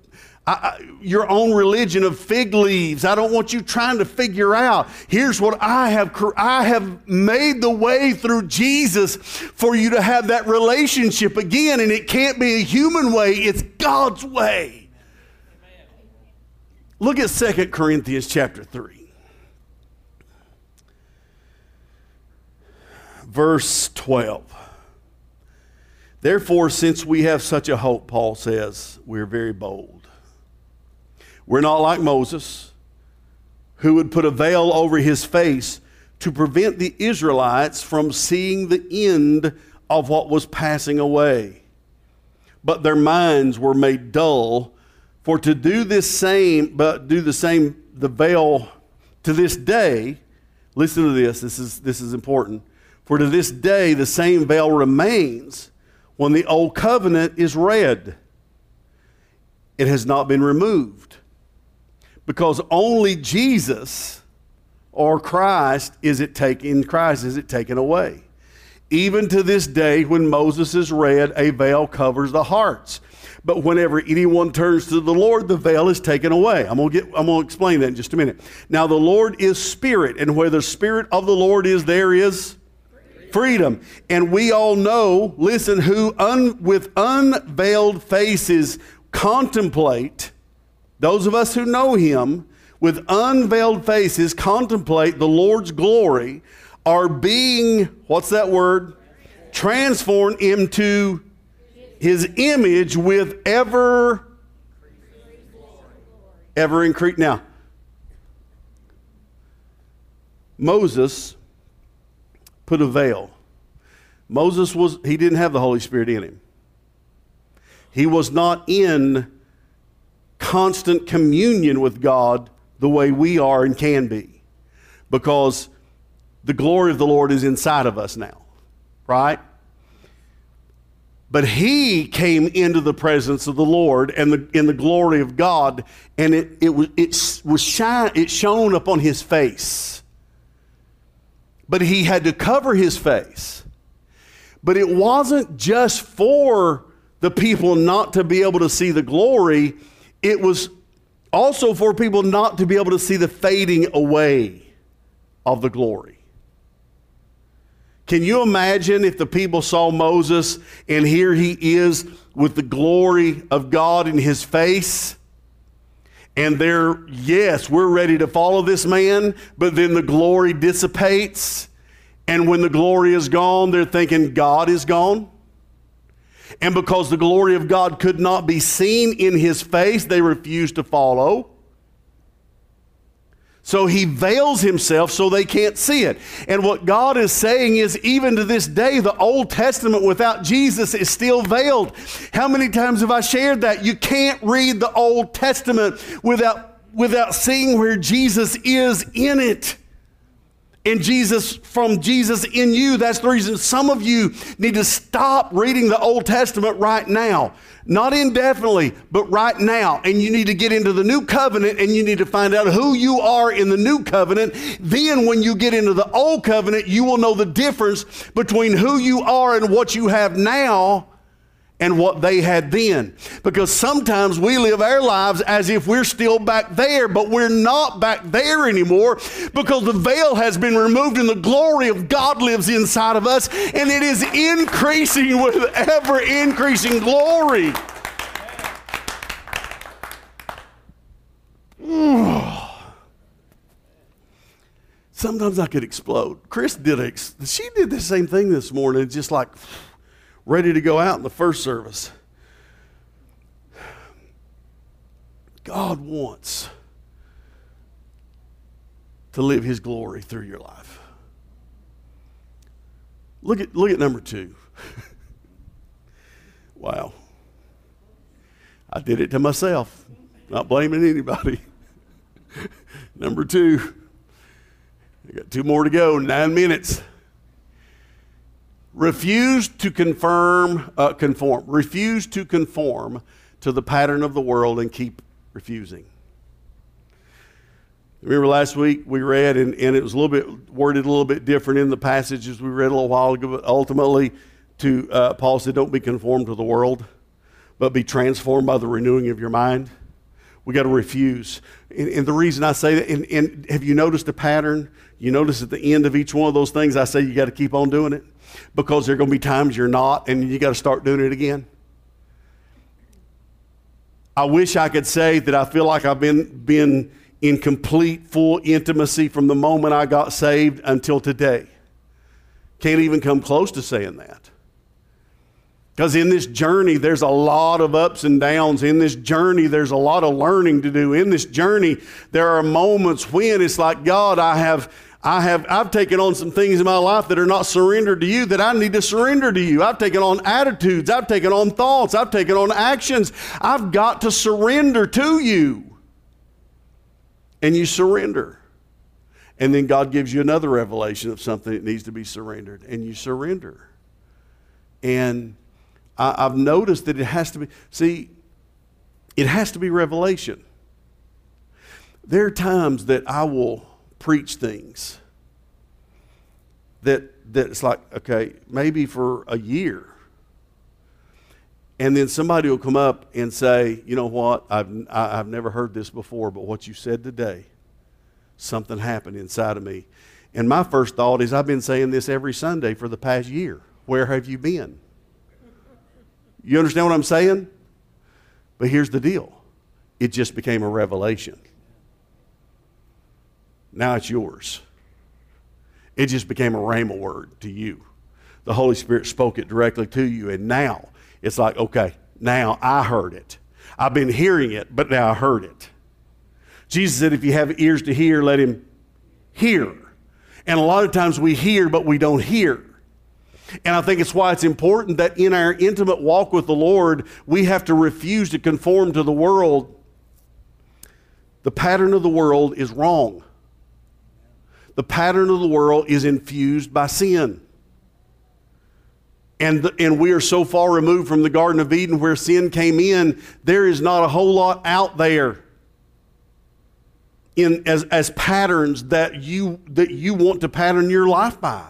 I, 0.50 0.80
your 1.00 1.30
own 1.30 1.52
religion 1.54 2.02
of 2.02 2.18
fig 2.18 2.54
leaves. 2.54 3.04
I 3.04 3.14
don't 3.14 3.32
want 3.32 3.52
you 3.52 3.62
trying 3.62 3.98
to 3.98 4.04
figure 4.04 4.54
out. 4.54 4.88
Here's 5.08 5.40
what 5.40 5.62
I 5.62 5.90
have 5.90 6.12
I 6.36 6.64
have 6.64 7.06
made 7.06 7.60
the 7.60 7.70
way 7.70 8.12
through 8.12 8.48
Jesus 8.48 9.16
for 9.16 9.76
you 9.76 9.90
to 9.90 10.02
have 10.02 10.28
that 10.28 10.46
relationship 10.48 11.36
again 11.36 11.78
and 11.80 11.92
it 11.92 12.08
can't 12.08 12.40
be 12.40 12.56
a 12.56 12.64
human 12.64 13.12
way, 13.12 13.34
it's 13.34 13.62
God's 13.62 14.24
way. 14.24 14.88
Amen. 15.60 15.86
Look 16.98 17.18
at 17.18 17.28
2 17.30 17.68
Corinthians 17.68 18.26
chapter 18.26 18.64
3. 18.64 19.12
Verse 23.24 23.88
12. 23.94 24.52
Therefore, 26.22 26.68
since 26.68 27.04
we 27.04 27.22
have 27.22 27.40
such 27.40 27.68
a 27.68 27.76
hope, 27.76 28.08
Paul 28.08 28.34
says, 28.34 28.98
we're 29.06 29.26
very 29.26 29.52
bold. 29.52 29.99
We're 31.50 31.60
not 31.62 31.80
like 31.80 31.98
Moses, 31.98 32.70
who 33.78 33.94
would 33.94 34.12
put 34.12 34.24
a 34.24 34.30
veil 34.30 34.72
over 34.72 34.98
his 34.98 35.24
face 35.24 35.80
to 36.20 36.30
prevent 36.30 36.78
the 36.78 36.94
Israelites 36.96 37.82
from 37.82 38.12
seeing 38.12 38.68
the 38.68 38.86
end 38.88 39.58
of 39.90 40.08
what 40.08 40.28
was 40.28 40.46
passing 40.46 41.00
away. 41.00 41.62
But 42.62 42.84
their 42.84 42.94
minds 42.94 43.58
were 43.58 43.74
made 43.74 44.12
dull. 44.12 44.74
For 45.24 45.40
to 45.40 45.52
do 45.52 45.82
this 45.82 46.08
same, 46.08 46.76
but 46.76 47.08
do 47.08 47.20
the 47.20 47.32
same, 47.32 47.82
the 47.94 48.06
veil 48.06 48.68
to 49.24 49.32
this 49.32 49.56
day, 49.56 50.18
listen 50.76 51.02
to 51.02 51.12
this, 51.12 51.40
this 51.40 51.58
is, 51.58 51.80
this 51.80 52.00
is 52.00 52.14
important. 52.14 52.62
For 53.06 53.18
to 53.18 53.26
this 53.26 53.50
day, 53.50 53.92
the 53.92 54.06
same 54.06 54.46
veil 54.46 54.70
remains 54.70 55.72
when 56.14 56.30
the 56.30 56.44
old 56.44 56.76
covenant 56.76 57.40
is 57.40 57.56
read. 57.56 58.14
It 59.78 59.88
has 59.88 60.06
not 60.06 60.28
been 60.28 60.44
removed 60.44 61.16
because 62.30 62.60
only 62.70 63.16
Jesus 63.16 64.22
or 64.92 65.18
Christ 65.18 65.94
is 66.00 66.20
it 66.20 66.32
taken 66.32 66.84
Christ 66.84 67.24
is 67.24 67.36
it 67.36 67.48
taken 67.48 67.76
away. 67.76 68.22
Even 68.88 69.28
to 69.30 69.42
this 69.42 69.66
day, 69.66 70.04
when 70.04 70.28
Moses 70.28 70.76
is 70.76 70.92
read, 70.92 71.32
a 71.34 71.50
veil 71.50 71.88
covers 71.88 72.30
the 72.30 72.44
hearts. 72.44 73.00
But 73.44 73.64
whenever 73.64 74.00
anyone 74.00 74.52
turns 74.52 74.86
to 74.90 75.00
the 75.00 75.12
Lord, 75.12 75.48
the 75.48 75.56
veil 75.56 75.88
is 75.88 75.98
taken 75.98 76.30
away. 76.30 76.68
I'm 76.68 76.76
gonna 76.76 76.90
get 76.90 77.06
I'm 77.16 77.26
gonna 77.26 77.40
explain 77.40 77.80
that 77.80 77.88
in 77.88 77.94
just 77.96 78.12
a 78.12 78.16
minute. 78.16 78.40
Now 78.68 78.86
the 78.86 78.94
Lord 78.94 79.40
is 79.40 79.60
spirit, 79.60 80.16
and 80.16 80.36
where 80.36 80.50
the 80.50 80.62
spirit 80.62 81.08
of 81.10 81.26
the 81.26 81.34
Lord 81.34 81.66
is, 81.66 81.84
there 81.84 82.14
is 82.14 82.54
freedom. 83.32 83.80
And 84.08 84.30
we 84.30 84.52
all 84.52 84.76
know, 84.76 85.34
listen, 85.36 85.80
who 85.80 86.14
un, 86.16 86.62
with 86.62 86.92
unveiled 86.96 88.04
faces 88.04 88.78
contemplate 89.10 90.30
those 91.00 91.26
of 91.26 91.34
us 91.34 91.54
who 91.54 91.64
know 91.64 91.94
him 91.94 92.46
with 92.78 93.04
unveiled 93.08 93.84
faces 93.84 94.32
contemplate 94.32 95.18
the 95.18 95.28
Lord's 95.28 95.72
glory 95.72 96.42
are 96.86 97.08
being, 97.08 97.84
what's 98.06 98.28
that 98.30 98.48
word? 98.48 98.94
Transformed 99.52 100.40
into 100.40 101.22
his 101.98 102.30
image 102.36 102.96
with 102.96 103.36
ever, 103.46 104.26
ever 106.56 106.84
increase. 106.84 107.18
Now, 107.18 107.42
Moses 110.56 111.36
put 112.66 112.80
a 112.80 112.86
veil. 112.86 113.30
Moses 114.28 114.74
was, 114.74 114.98
he 115.04 115.16
didn't 115.16 115.38
have 115.38 115.52
the 115.52 115.60
Holy 115.60 115.80
Spirit 115.80 116.08
in 116.08 116.22
him. 116.22 116.40
He 117.90 118.06
was 118.06 118.30
not 118.30 118.68
in 118.68 119.30
constant 120.50 121.06
communion 121.06 121.80
with 121.80 122.00
God 122.00 122.50
the 122.80 122.88
way 122.88 123.12
we 123.12 123.38
are 123.38 123.62
and 123.64 123.78
can 123.78 124.08
be. 124.08 124.42
Because 125.08 125.68
the 126.42 126.52
glory 126.52 126.90
of 126.90 126.98
the 126.98 127.06
Lord 127.06 127.30
is 127.30 127.44
inside 127.44 127.86
of 127.86 127.96
us 127.96 128.16
now, 128.16 128.42
right? 129.06 129.38
But 131.30 131.46
he 131.46 132.08
came 132.08 132.48
into 132.48 132.80
the 132.80 132.92
presence 132.92 133.46
of 133.46 133.54
the 133.54 133.64
Lord 133.64 134.10
and 134.10 134.32
the, 134.32 134.48
in 134.52 134.66
the 134.66 134.74
glory 134.74 135.20
of 135.20 135.36
God, 135.36 135.84
and 136.18 136.34
it, 136.34 136.58
it 136.60 136.70
was, 136.70 136.88
it 136.96 137.42
was 137.44 137.62
shine, 137.62 138.10
it 138.16 138.28
shone 138.28 138.74
upon 138.74 138.98
his 138.98 139.22
face. 139.22 140.02
But 141.68 141.80
he 141.80 142.02
had 142.02 142.24
to 142.24 142.32
cover 142.32 142.74
his 142.74 142.96
face. 142.96 143.62
But 144.64 144.76
it 144.76 144.88
wasn't 144.88 145.56
just 145.56 146.00
for 146.00 146.86
the 147.20 147.30
people 147.30 147.76
not 147.76 148.14
to 148.14 148.24
be 148.24 148.42
able 148.42 148.58
to 148.58 148.68
see 148.68 148.90
the 148.90 149.02
glory, 149.02 149.76
it 150.22 150.40
was 150.40 150.70
also 151.32 151.74
for 151.74 151.94
people 151.94 152.22
not 152.22 152.58
to 152.58 152.66
be 152.66 152.76
able 152.76 152.90
to 152.90 152.98
see 152.98 153.16
the 153.16 153.28
fading 153.28 153.88
away 153.94 154.62
of 155.46 155.62
the 155.62 155.70
glory. 155.70 156.18
Can 158.06 158.22
you 158.24 158.42
imagine 158.42 159.04
if 159.04 159.18
the 159.18 159.26
people 159.26 159.62
saw 159.62 159.90
Moses 159.90 160.58
and 160.88 161.06
here 161.06 161.32
he 161.32 161.56
is 161.76 162.06
with 162.34 162.56
the 162.56 162.62
glory 162.62 163.44
of 163.52 163.70
God 163.70 164.08
in 164.08 164.18
his 164.18 164.42
face? 164.42 165.16
And 166.36 166.58
they're, 166.58 167.06
yes, 167.08 167.70
we're 167.70 167.86
ready 167.86 168.18
to 168.18 168.26
follow 168.26 168.62
this 168.62 168.84
man, 168.84 169.34
but 169.56 169.76
then 169.76 169.94
the 169.94 170.02
glory 170.02 170.52
dissipates. 170.52 171.68
And 172.26 172.48
when 172.48 172.62
the 172.62 172.68
glory 172.68 173.14
is 173.14 173.28
gone, 173.28 173.70
they're 173.70 173.84
thinking 173.84 174.34
God 174.34 174.68
is 174.68 174.84
gone. 174.84 175.30
And 176.60 176.74
because 176.74 177.10
the 177.10 177.16
glory 177.16 177.54
of 177.54 177.68
God 177.68 177.98
could 177.98 178.20
not 178.20 178.46
be 178.46 178.60
seen 178.60 179.14
in 179.18 179.38
his 179.38 179.62
face, 179.62 180.04
they 180.04 180.20
refused 180.20 180.76
to 180.76 180.84
follow. 180.84 181.50
So 183.62 183.86
he 183.86 184.04
veils 184.04 184.62
himself 184.62 185.10
so 185.10 185.28
they 185.28 185.44
can't 185.44 185.76
see 185.76 186.04
it. 186.04 186.18
And 186.48 186.64
what 186.64 186.86
God 186.86 187.16
is 187.16 187.30
saying 187.30 187.76
is, 187.76 187.98
even 187.98 188.36
to 188.36 188.44
this 188.44 188.66
day, 188.66 189.00
the 189.00 189.16
Old 189.16 189.50
Testament 189.50 190.02
without 190.02 190.42
Jesus 190.42 190.94
is 190.94 191.10
still 191.10 191.42
veiled. 191.42 191.92
How 192.32 192.48
many 192.48 192.68
times 192.68 193.00
have 193.00 193.10
I 193.10 193.20
shared 193.20 193.60
that? 193.60 193.84
You 193.84 193.94
can't 193.94 194.42
read 194.42 194.80
the 194.80 194.92
Old 194.92 195.34
Testament 195.34 196.02
without, 196.24 196.80
without 196.92 197.34
seeing 197.34 197.78
where 197.78 197.96
Jesus 197.96 198.56
is 198.64 199.08
in 199.14 199.38
it 199.38 199.76
in 200.84 201.02
Jesus 201.02 201.56
from 201.56 202.00
Jesus 202.00 202.44
in 202.44 202.72
you. 202.72 202.96
That's 202.96 203.18
the 203.18 203.28
reason 203.28 203.58
some 203.58 203.90
of 203.90 204.02
you 204.02 204.32
need 204.58 204.74
to 204.74 204.84
stop 204.84 205.50
reading 205.52 205.88
the 205.88 205.98
Old 205.98 206.24
Testament 206.24 206.78
right 206.78 207.06
now. 207.06 207.52
Not 207.84 208.12
indefinitely, 208.12 208.94
but 209.10 209.24
right 209.24 209.58
now. 209.58 210.00
And 210.04 210.22
you 210.22 210.30
need 210.30 210.46
to 210.46 210.54
get 210.54 210.72
into 210.72 210.92
the 210.92 211.04
new 211.04 211.24
covenant 211.26 211.80
and 211.80 211.94
you 211.94 212.02
need 212.02 212.18
to 212.18 212.26
find 212.26 212.54
out 212.54 212.66
who 212.68 212.94
you 212.94 213.20
are 213.20 213.52
in 213.52 213.68
the 213.68 213.76
new 213.76 214.02
covenant. 214.04 214.54
Then, 214.80 215.26
when 215.26 215.42
you 215.42 215.54
get 215.54 215.74
into 215.74 215.92
the 215.92 216.10
old 216.12 216.44
covenant, 216.44 216.86
you 216.88 217.04
will 217.04 217.18
know 217.18 217.34
the 217.34 217.46
difference 217.46 218.04
between 218.30 218.76
who 218.76 218.98
you 218.98 219.20
are 219.20 219.56
and 219.56 219.70
what 219.70 219.94
you 219.94 220.08
have 220.08 220.36
now. 220.36 221.09
And 221.80 221.98
what 221.98 222.20
they 222.20 222.40
had 222.42 222.70
then. 222.70 223.16
Because 223.42 223.72
sometimes 223.72 224.38
we 224.38 224.58
live 224.58 224.80
our 224.82 225.02
lives 225.02 225.40
as 225.40 225.70
if 225.70 225.86
we're 225.86 226.04
still 226.04 226.38
back 226.38 226.76
there, 226.76 227.08
but 227.08 227.30
we're 227.30 227.48
not 227.48 227.98
back 227.98 228.20
there 228.24 228.68
anymore 228.68 229.16
because 229.54 229.84
the 229.84 229.92
veil 229.92 230.34
has 230.34 230.56
been 230.58 230.76
removed 230.76 231.18
and 231.18 231.28
the 231.28 231.34
glory 231.34 231.88
of 231.88 232.08
God 232.08 232.40
lives 232.42 232.68
inside 232.68 233.16
of 233.16 233.26
us 233.26 233.48
and 233.48 233.90
it 233.90 234.02
is 234.02 234.22
increasing 234.34 235.42
with 235.42 235.56
ever 235.74 236.20
increasing 236.20 236.98
glory. 237.00 237.72
Sometimes 245.12 245.58
I 245.58 245.66
could 245.66 245.84
explode. 245.84 246.38
Chris 246.48 246.76
did. 246.76 247.00
Ex- 247.00 247.34
she 247.44 247.68
did 247.74 247.90
the 247.90 248.00
same 248.00 248.26
thing 248.26 248.50
this 248.50 248.72
morning, 248.72 249.08
just 249.08 249.30
like 249.30 249.48
ready 250.50 250.72
to 250.72 250.80
go 250.80 250.98
out 250.98 251.16
in 251.16 251.22
the 251.22 251.30
first 251.30 251.62
service. 251.62 252.10
God 255.62 256.00
wants 256.00 256.68
to 259.30 259.42
live 259.42 259.62
His 259.62 259.78
glory 259.78 260.20
through 260.22 260.46
your 260.46 260.58
life. 260.58 260.98
Look 263.42 263.60
at 263.60 263.76
look 263.76 263.92
at 263.92 264.00
number 264.00 264.20
two. 264.20 264.56
wow. 266.74 267.12
I 268.92 268.98
did 268.98 269.20
it 269.20 269.30
to 269.30 269.38
myself. 269.38 270.04
Not 270.48 270.66
blaming 270.66 271.08
anybody. 271.08 271.60
number 273.14 273.44
two. 273.44 273.94
I 275.28 275.32
got 275.32 275.50
two 275.52 275.62
more 275.62 275.84
to 275.84 275.90
go, 275.90 276.18
nine 276.18 276.52
minutes. 276.54 277.02
Refuse 279.00 279.66
to 279.66 279.90
confirm, 279.90 280.92
uh, 280.98 281.14
conform. 281.14 281.64
Refuse 281.66 282.26
to 282.26 282.44
conform 282.44 283.22
to 283.62 283.72
the 283.72 283.80
pattern 283.80 284.22
of 284.22 284.34
the 284.34 284.42
world 284.42 284.78
and 284.78 284.92
keep 284.92 285.22
refusing. 285.54 286.04
Remember 288.20 288.46
last 288.46 288.76
week 288.76 289.04
we 289.06 289.22
read, 289.22 289.56
and, 289.56 289.74
and 289.76 289.96
it 289.96 290.02
was 290.02 290.12
a 290.12 290.18
little 290.18 290.28
bit 290.28 290.70
worded 290.70 291.06
a 291.06 291.08
little 291.08 291.24
bit 291.24 291.46
different 291.46 291.80
in 291.80 291.88
the 291.88 291.96
passages 291.96 292.60
we 292.60 292.68
read 292.68 292.88
a 292.88 292.94
little 292.94 293.08
while 293.08 293.32
ago, 293.32 293.48
but 293.48 293.64
ultimately, 293.64 294.32
to 294.76 295.10
uh, 295.10 295.32
Paul 295.32 295.58
said, 295.58 295.74
Don't 295.74 295.90
be 295.90 296.00
conformed 296.00 296.44
to 296.48 296.54
the 296.54 296.62
world, 296.62 297.02
but 297.78 297.94
be 297.94 298.04
transformed 298.04 298.66
by 298.66 298.76
the 298.76 298.86
renewing 298.86 299.30
of 299.30 299.40
your 299.40 299.48
mind. 299.48 299.88
We 300.66 300.74
got 300.74 300.82
to 300.82 300.90
refuse. 300.90 301.62
And, 301.90 302.08
and, 302.10 302.26
the 302.26 302.34
reason 302.34 302.64
I 302.64 302.72
say 302.72 302.96
that, 302.96 303.08
and, 303.08 303.24
and 303.32 303.66
have 303.70 303.82
you 303.82 303.94
noticed 303.94 304.28
a 304.28 304.34
pattern? 304.34 304.90
You 305.18 305.30
notice 305.30 305.62
at 305.62 305.70
the 305.70 305.94
end 305.94 306.04
of 306.04 306.14
each 306.14 306.34
one 306.34 306.48
of 306.48 306.54
those 306.54 306.70
things, 306.70 306.96
I 306.96 307.04
say 307.04 307.22
you 307.22 307.32
got 307.32 307.46
to 307.46 307.50
keep 307.50 307.72
on 307.72 307.88
doing 307.88 308.12
it 308.12 308.24
because 308.74 309.06
there 309.06 309.14
are 309.14 309.18
going 309.18 309.30
to 309.30 309.34
be 309.34 309.38
times 309.38 309.76
you're 309.76 309.88
not, 309.88 310.28
and 310.28 310.48
you 310.48 310.58
got 310.58 310.70
to 310.70 310.74
start 310.74 311.04
doing 311.04 311.20
it 311.20 311.32
again. 311.32 311.66
I 314.36 314.44
wish 314.44 314.76
I 314.76 314.88
could 314.88 315.06
say 315.06 315.38
that 315.40 315.54
I 315.54 315.64
feel 315.64 315.84
like 315.84 316.04
I've 316.04 316.20
been, 316.20 316.64
been 316.64 317.12
in 317.42 317.58
complete, 317.58 318.26
full 318.26 318.60
intimacy 318.64 319.28
from 319.28 319.46
the 319.46 319.54
moment 319.54 319.92
I 319.92 320.06
got 320.06 320.32
saved 320.32 320.80
until 320.84 321.20
today. 321.20 321.66
Can't 322.78 323.00
even 323.00 323.20
come 323.20 323.40
close 323.40 323.70
to 323.72 323.82
saying 323.82 324.16
that. 324.16 324.50
Because 325.94 326.14
in 326.14 326.30
this 326.30 326.46
journey, 326.46 326.96
there's 326.96 327.20
a 327.20 327.28
lot 327.28 327.82
of 327.82 327.94
ups 327.94 328.24
and 328.24 328.40
downs. 328.40 328.82
In 328.82 328.98
this 328.98 329.14
journey, 329.14 329.66
there's 329.66 329.90
a 329.90 329.96
lot 329.96 330.24
of 330.24 330.34
learning 330.34 330.80
to 330.82 330.90
do. 330.90 331.12
In 331.12 331.28
this 331.28 331.44
journey, 331.44 331.98
there 332.30 332.48
are 332.48 332.62
moments 332.62 333.30
when 333.30 333.60
it's 333.60 333.78
like, 333.78 334.02
God, 334.02 334.38
I 334.38 334.56
have 334.56 334.90
I 335.22 335.42
have 335.42 335.66
I've 335.68 335.90
taken 335.90 336.18
on 336.18 336.34
some 336.34 336.50
things 336.50 336.80
in 336.80 336.84
my 336.84 336.96
life 336.96 337.28
that 337.28 337.38
are 337.38 337.46
not 337.46 337.66
surrendered 337.66 338.22
to 338.22 338.26
you 338.26 338.46
that 338.46 338.60
I 338.60 338.72
need 338.72 338.94
to 338.94 339.02
surrender 339.02 339.52
to 339.52 339.60
you. 339.60 339.82
I've 339.82 339.98
taken 339.98 340.22
on 340.22 340.44
attitudes, 340.46 341.10
I've 341.10 341.26
taken 341.26 341.52
on 341.52 341.70
thoughts, 341.70 342.14
I've 342.14 342.30
taken 342.30 342.56
on 342.56 342.72
actions. 342.72 343.32
I've 343.60 343.92
got 343.92 344.22
to 344.22 344.30
surrender 344.30 345.06
to 345.06 345.38
you. 345.38 345.84
And 347.60 347.76
you 347.76 347.84
surrender. 347.84 348.58
And 349.58 349.74
then 349.74 349.86
God 349.86 350.10
gives 350.10 350.32
you 350.32 350.40
another 350.40 350.70
revelation 350.70 351.30
of 351.30 351.38
something 351.38 351.74
that 351.74 351.84
needs 351.84 352.04
to 352.04 352.12
be 352.12 352.24
surrendered, 352.24 352.82
and 352.88 353.04
you 353.04 353.12
surrender. 353.12 353.90
And 355.02 355.54
I, 356.16 356.44
have 356.44 356.56
noticed 356.56 357.04
that 357.04 357.20
it 357.20 357.24
has 357.24 357.50
to 357.50 357.58
be, 357.58 357.68
see, 357.90 358.30
it 359.36 359.46
has 359.46 359.72
to 359.72 359.78
be 359.78 359.90
revelation. 359.90 360.64
There 362.26 362.46
are 362.46 362.50
times 362.50 363.04
that 363.06 363.28
I 363.28 363.44
will 363.44 363.89
preach 364.20 364.56
things 364.56 365.18
that 367.02 367.52
that 367.52 367.66
it's 367.66 367.82
like 367.82 367.98
okay 368.14 368.52
maybe 368.68 369.06
for 369.06 369.42
a 369.48 369.58
year. 369.58 370.06
And 371.98 372.16
then 372.16 372.28
somebody 372.28 372.70
will 372.70 372.78
come 372.78 372.96
up 372.96 373.26
and 373.34 373.52
say 373.52 374.02
you 374.06 374.14
know 374.14 374.26
what? 374.26 374.64
I've 374.70 374.88
i've 375.10 375.48
never 375.48 375.70
heard 375.70 375.92
this 375.94 376.10
before 376.10 376.52
but 376.52 376.60
what 376.60 376.86
you 376.86 376.94
said 376.94 377.24
today 377.24 377.64
something 378.56 378.98
happened 378.98 379.36
inside 379.36 379.78
of 379.78 379.82
me. 379.82 380.06
And 380.52 380.68
my 380.68 380.84
first 380.84 381.16
thought 381.16 381.40
is 381.40 381.52
i've 381.52 381.66
been 381.66 381.80
saying 381.80 382.10
this 382.10 382.28
every 382.28 382.54
sunday 382.54 382.94
for 382.94 383.08
the 383.08 383.16
past 383.18 383.48
year. 383.48 383.80
Where 384.04 384.26
have 384.26 384.46
you 384.46 384.58
been? 384.58 385.00
You 386.62 386.78
understand 386.78 387.06
what 387.06 387.14
i'm 387.14 387.22
saying? 387.22 387.68
But 388.76 388.88
here's 388.88 389.10
the 389.10 389.20
deal. 389.20 389.62
It 390.18 390.28
just 390.28 390.54
became 390.54 390.82
a 390.82 390.88
revelation 390.88 391.58
now 393.92 394.14
it's 394.14 394.30
yours. 394.30 394.80
It 396.16 396.26
just 396.26 396.48
became 396.48 396.74
a 396.74 396.78
rhema 396.78 397.16
word 397.16 397.60
to 397.60 397.70
you. 397.70 398.04
The 398.64 398.74
Holy 398.74 398.94
Spirit 398.94 399.26
spoke 399.26 399.58
it 399.58 399.68
directly 399.68 400.06
to 400.08 400.22
you, 400.22 400.50
and 400.50 400.68
now 400.68 401.08
it's 401.42 401.58
like, 401.58 401.76
okay, 401.76 402.14
now 402.38 402.78
I 402.82 403.02
heard 403.02 403.34
it. 403.34 403.58
I've 403.98 404.14
been 404.14 404.28
hearing 404.28 404.72
it, 404.72 404.94
but 404.94 405.10
now 405.10 405.30
I 405.30 405.34
heard 405.34 405.64
it. 405.64 405.88
Jesus 406.88 407.18
said, 407.18 407.32
if 407.32 407.44
you 407.44 407.52
have 407.52 407.80
ears 407.80 408.02
to 408.02 408.14
hear, 408.14 408.42
let 408.42 408.58
him 408.58 408.86
hear. 409.52 409.94
And 410.66 410.78
a 410.78 410.82
lot 410.82 411.04
of 411.04 411.12
times 411.12 411.40
we 411.40 411.54
hear, 411.54 411.88
but 411.88 412.04
we 412.04 412.18
don't 412.18 412.42
hear. 412.42 412.84
And 413.84 413.94
I 413.94 414.02
think 414.02 414.20
it's 414.20 414.34
why 414.34 414.52
it's 414.52 414.64
important 414.64 415.18
that 415.18 415.38
in 415.38 415.54
our 415.54 415.72
intimate 415.72 416.20
walk 416.20 416.52
with 416.52 416.66
the 416.66 416.74
Lord, 416.74 417.26
we 417.46 417.64
have 417.64 417.84
to 417.86 417.94
refuse 417.94 418.50
to 418.50 418.58
conform 418.58 419.12
to 419.12 419.22
the 419.22 419.32
world. 419.32 419.94
The 421.62 421.70
pattern 421.70 422.12
of 422.12 422.22
the 422.22 422.28
world 422.28 422.76
is 422.76 422.90
wrong 422.90 423.44
the 424.94 425.02
pattern 425.02 425.50
of 425.50 425.60
the 425.60 425.68
world 425.68 426.06
is 426.08 426.24
infused 426.24 426.92
by 426.92 427.06
sin. 427.06 427.60
And, 429.58 429.82
the, 429.82 429.94
and 429.98 430.18
we 430.18 430.32
are 430.32 430.40
so 430.40 430.64
far 430.64 430.90
removed 430.90 431.28
from 431.28 431.42
the 431.42 431.50
Garden 431.50 431.80
of 431.80 431.92
Eden 431.92 432.18
where 432.18 432.34
sin 432.34 432.70
came 432.70 432.98
in, 432.98 433.42
there 433.62 433.86
is 433.86 434.00
not 434.00 434.24
a 434.24 434.28
whole 434.28 434.54
lot 434.54 434.80
out 434.86 435.18
there 435.18 435.62
in, 437.56 437.86
as, 437.86 438.04
as 438.04 438.30
patterns 438.30 439.04
that 439.04 439.42
you, 439.42 439.80
that 439.88 440.10
you 440.10 440.32
want 440.32 440.62
to 440.62 440.68
pattern 440.68 441.10
your 441.10 441.28
life 441.28 441.60
by. 441.60 441.86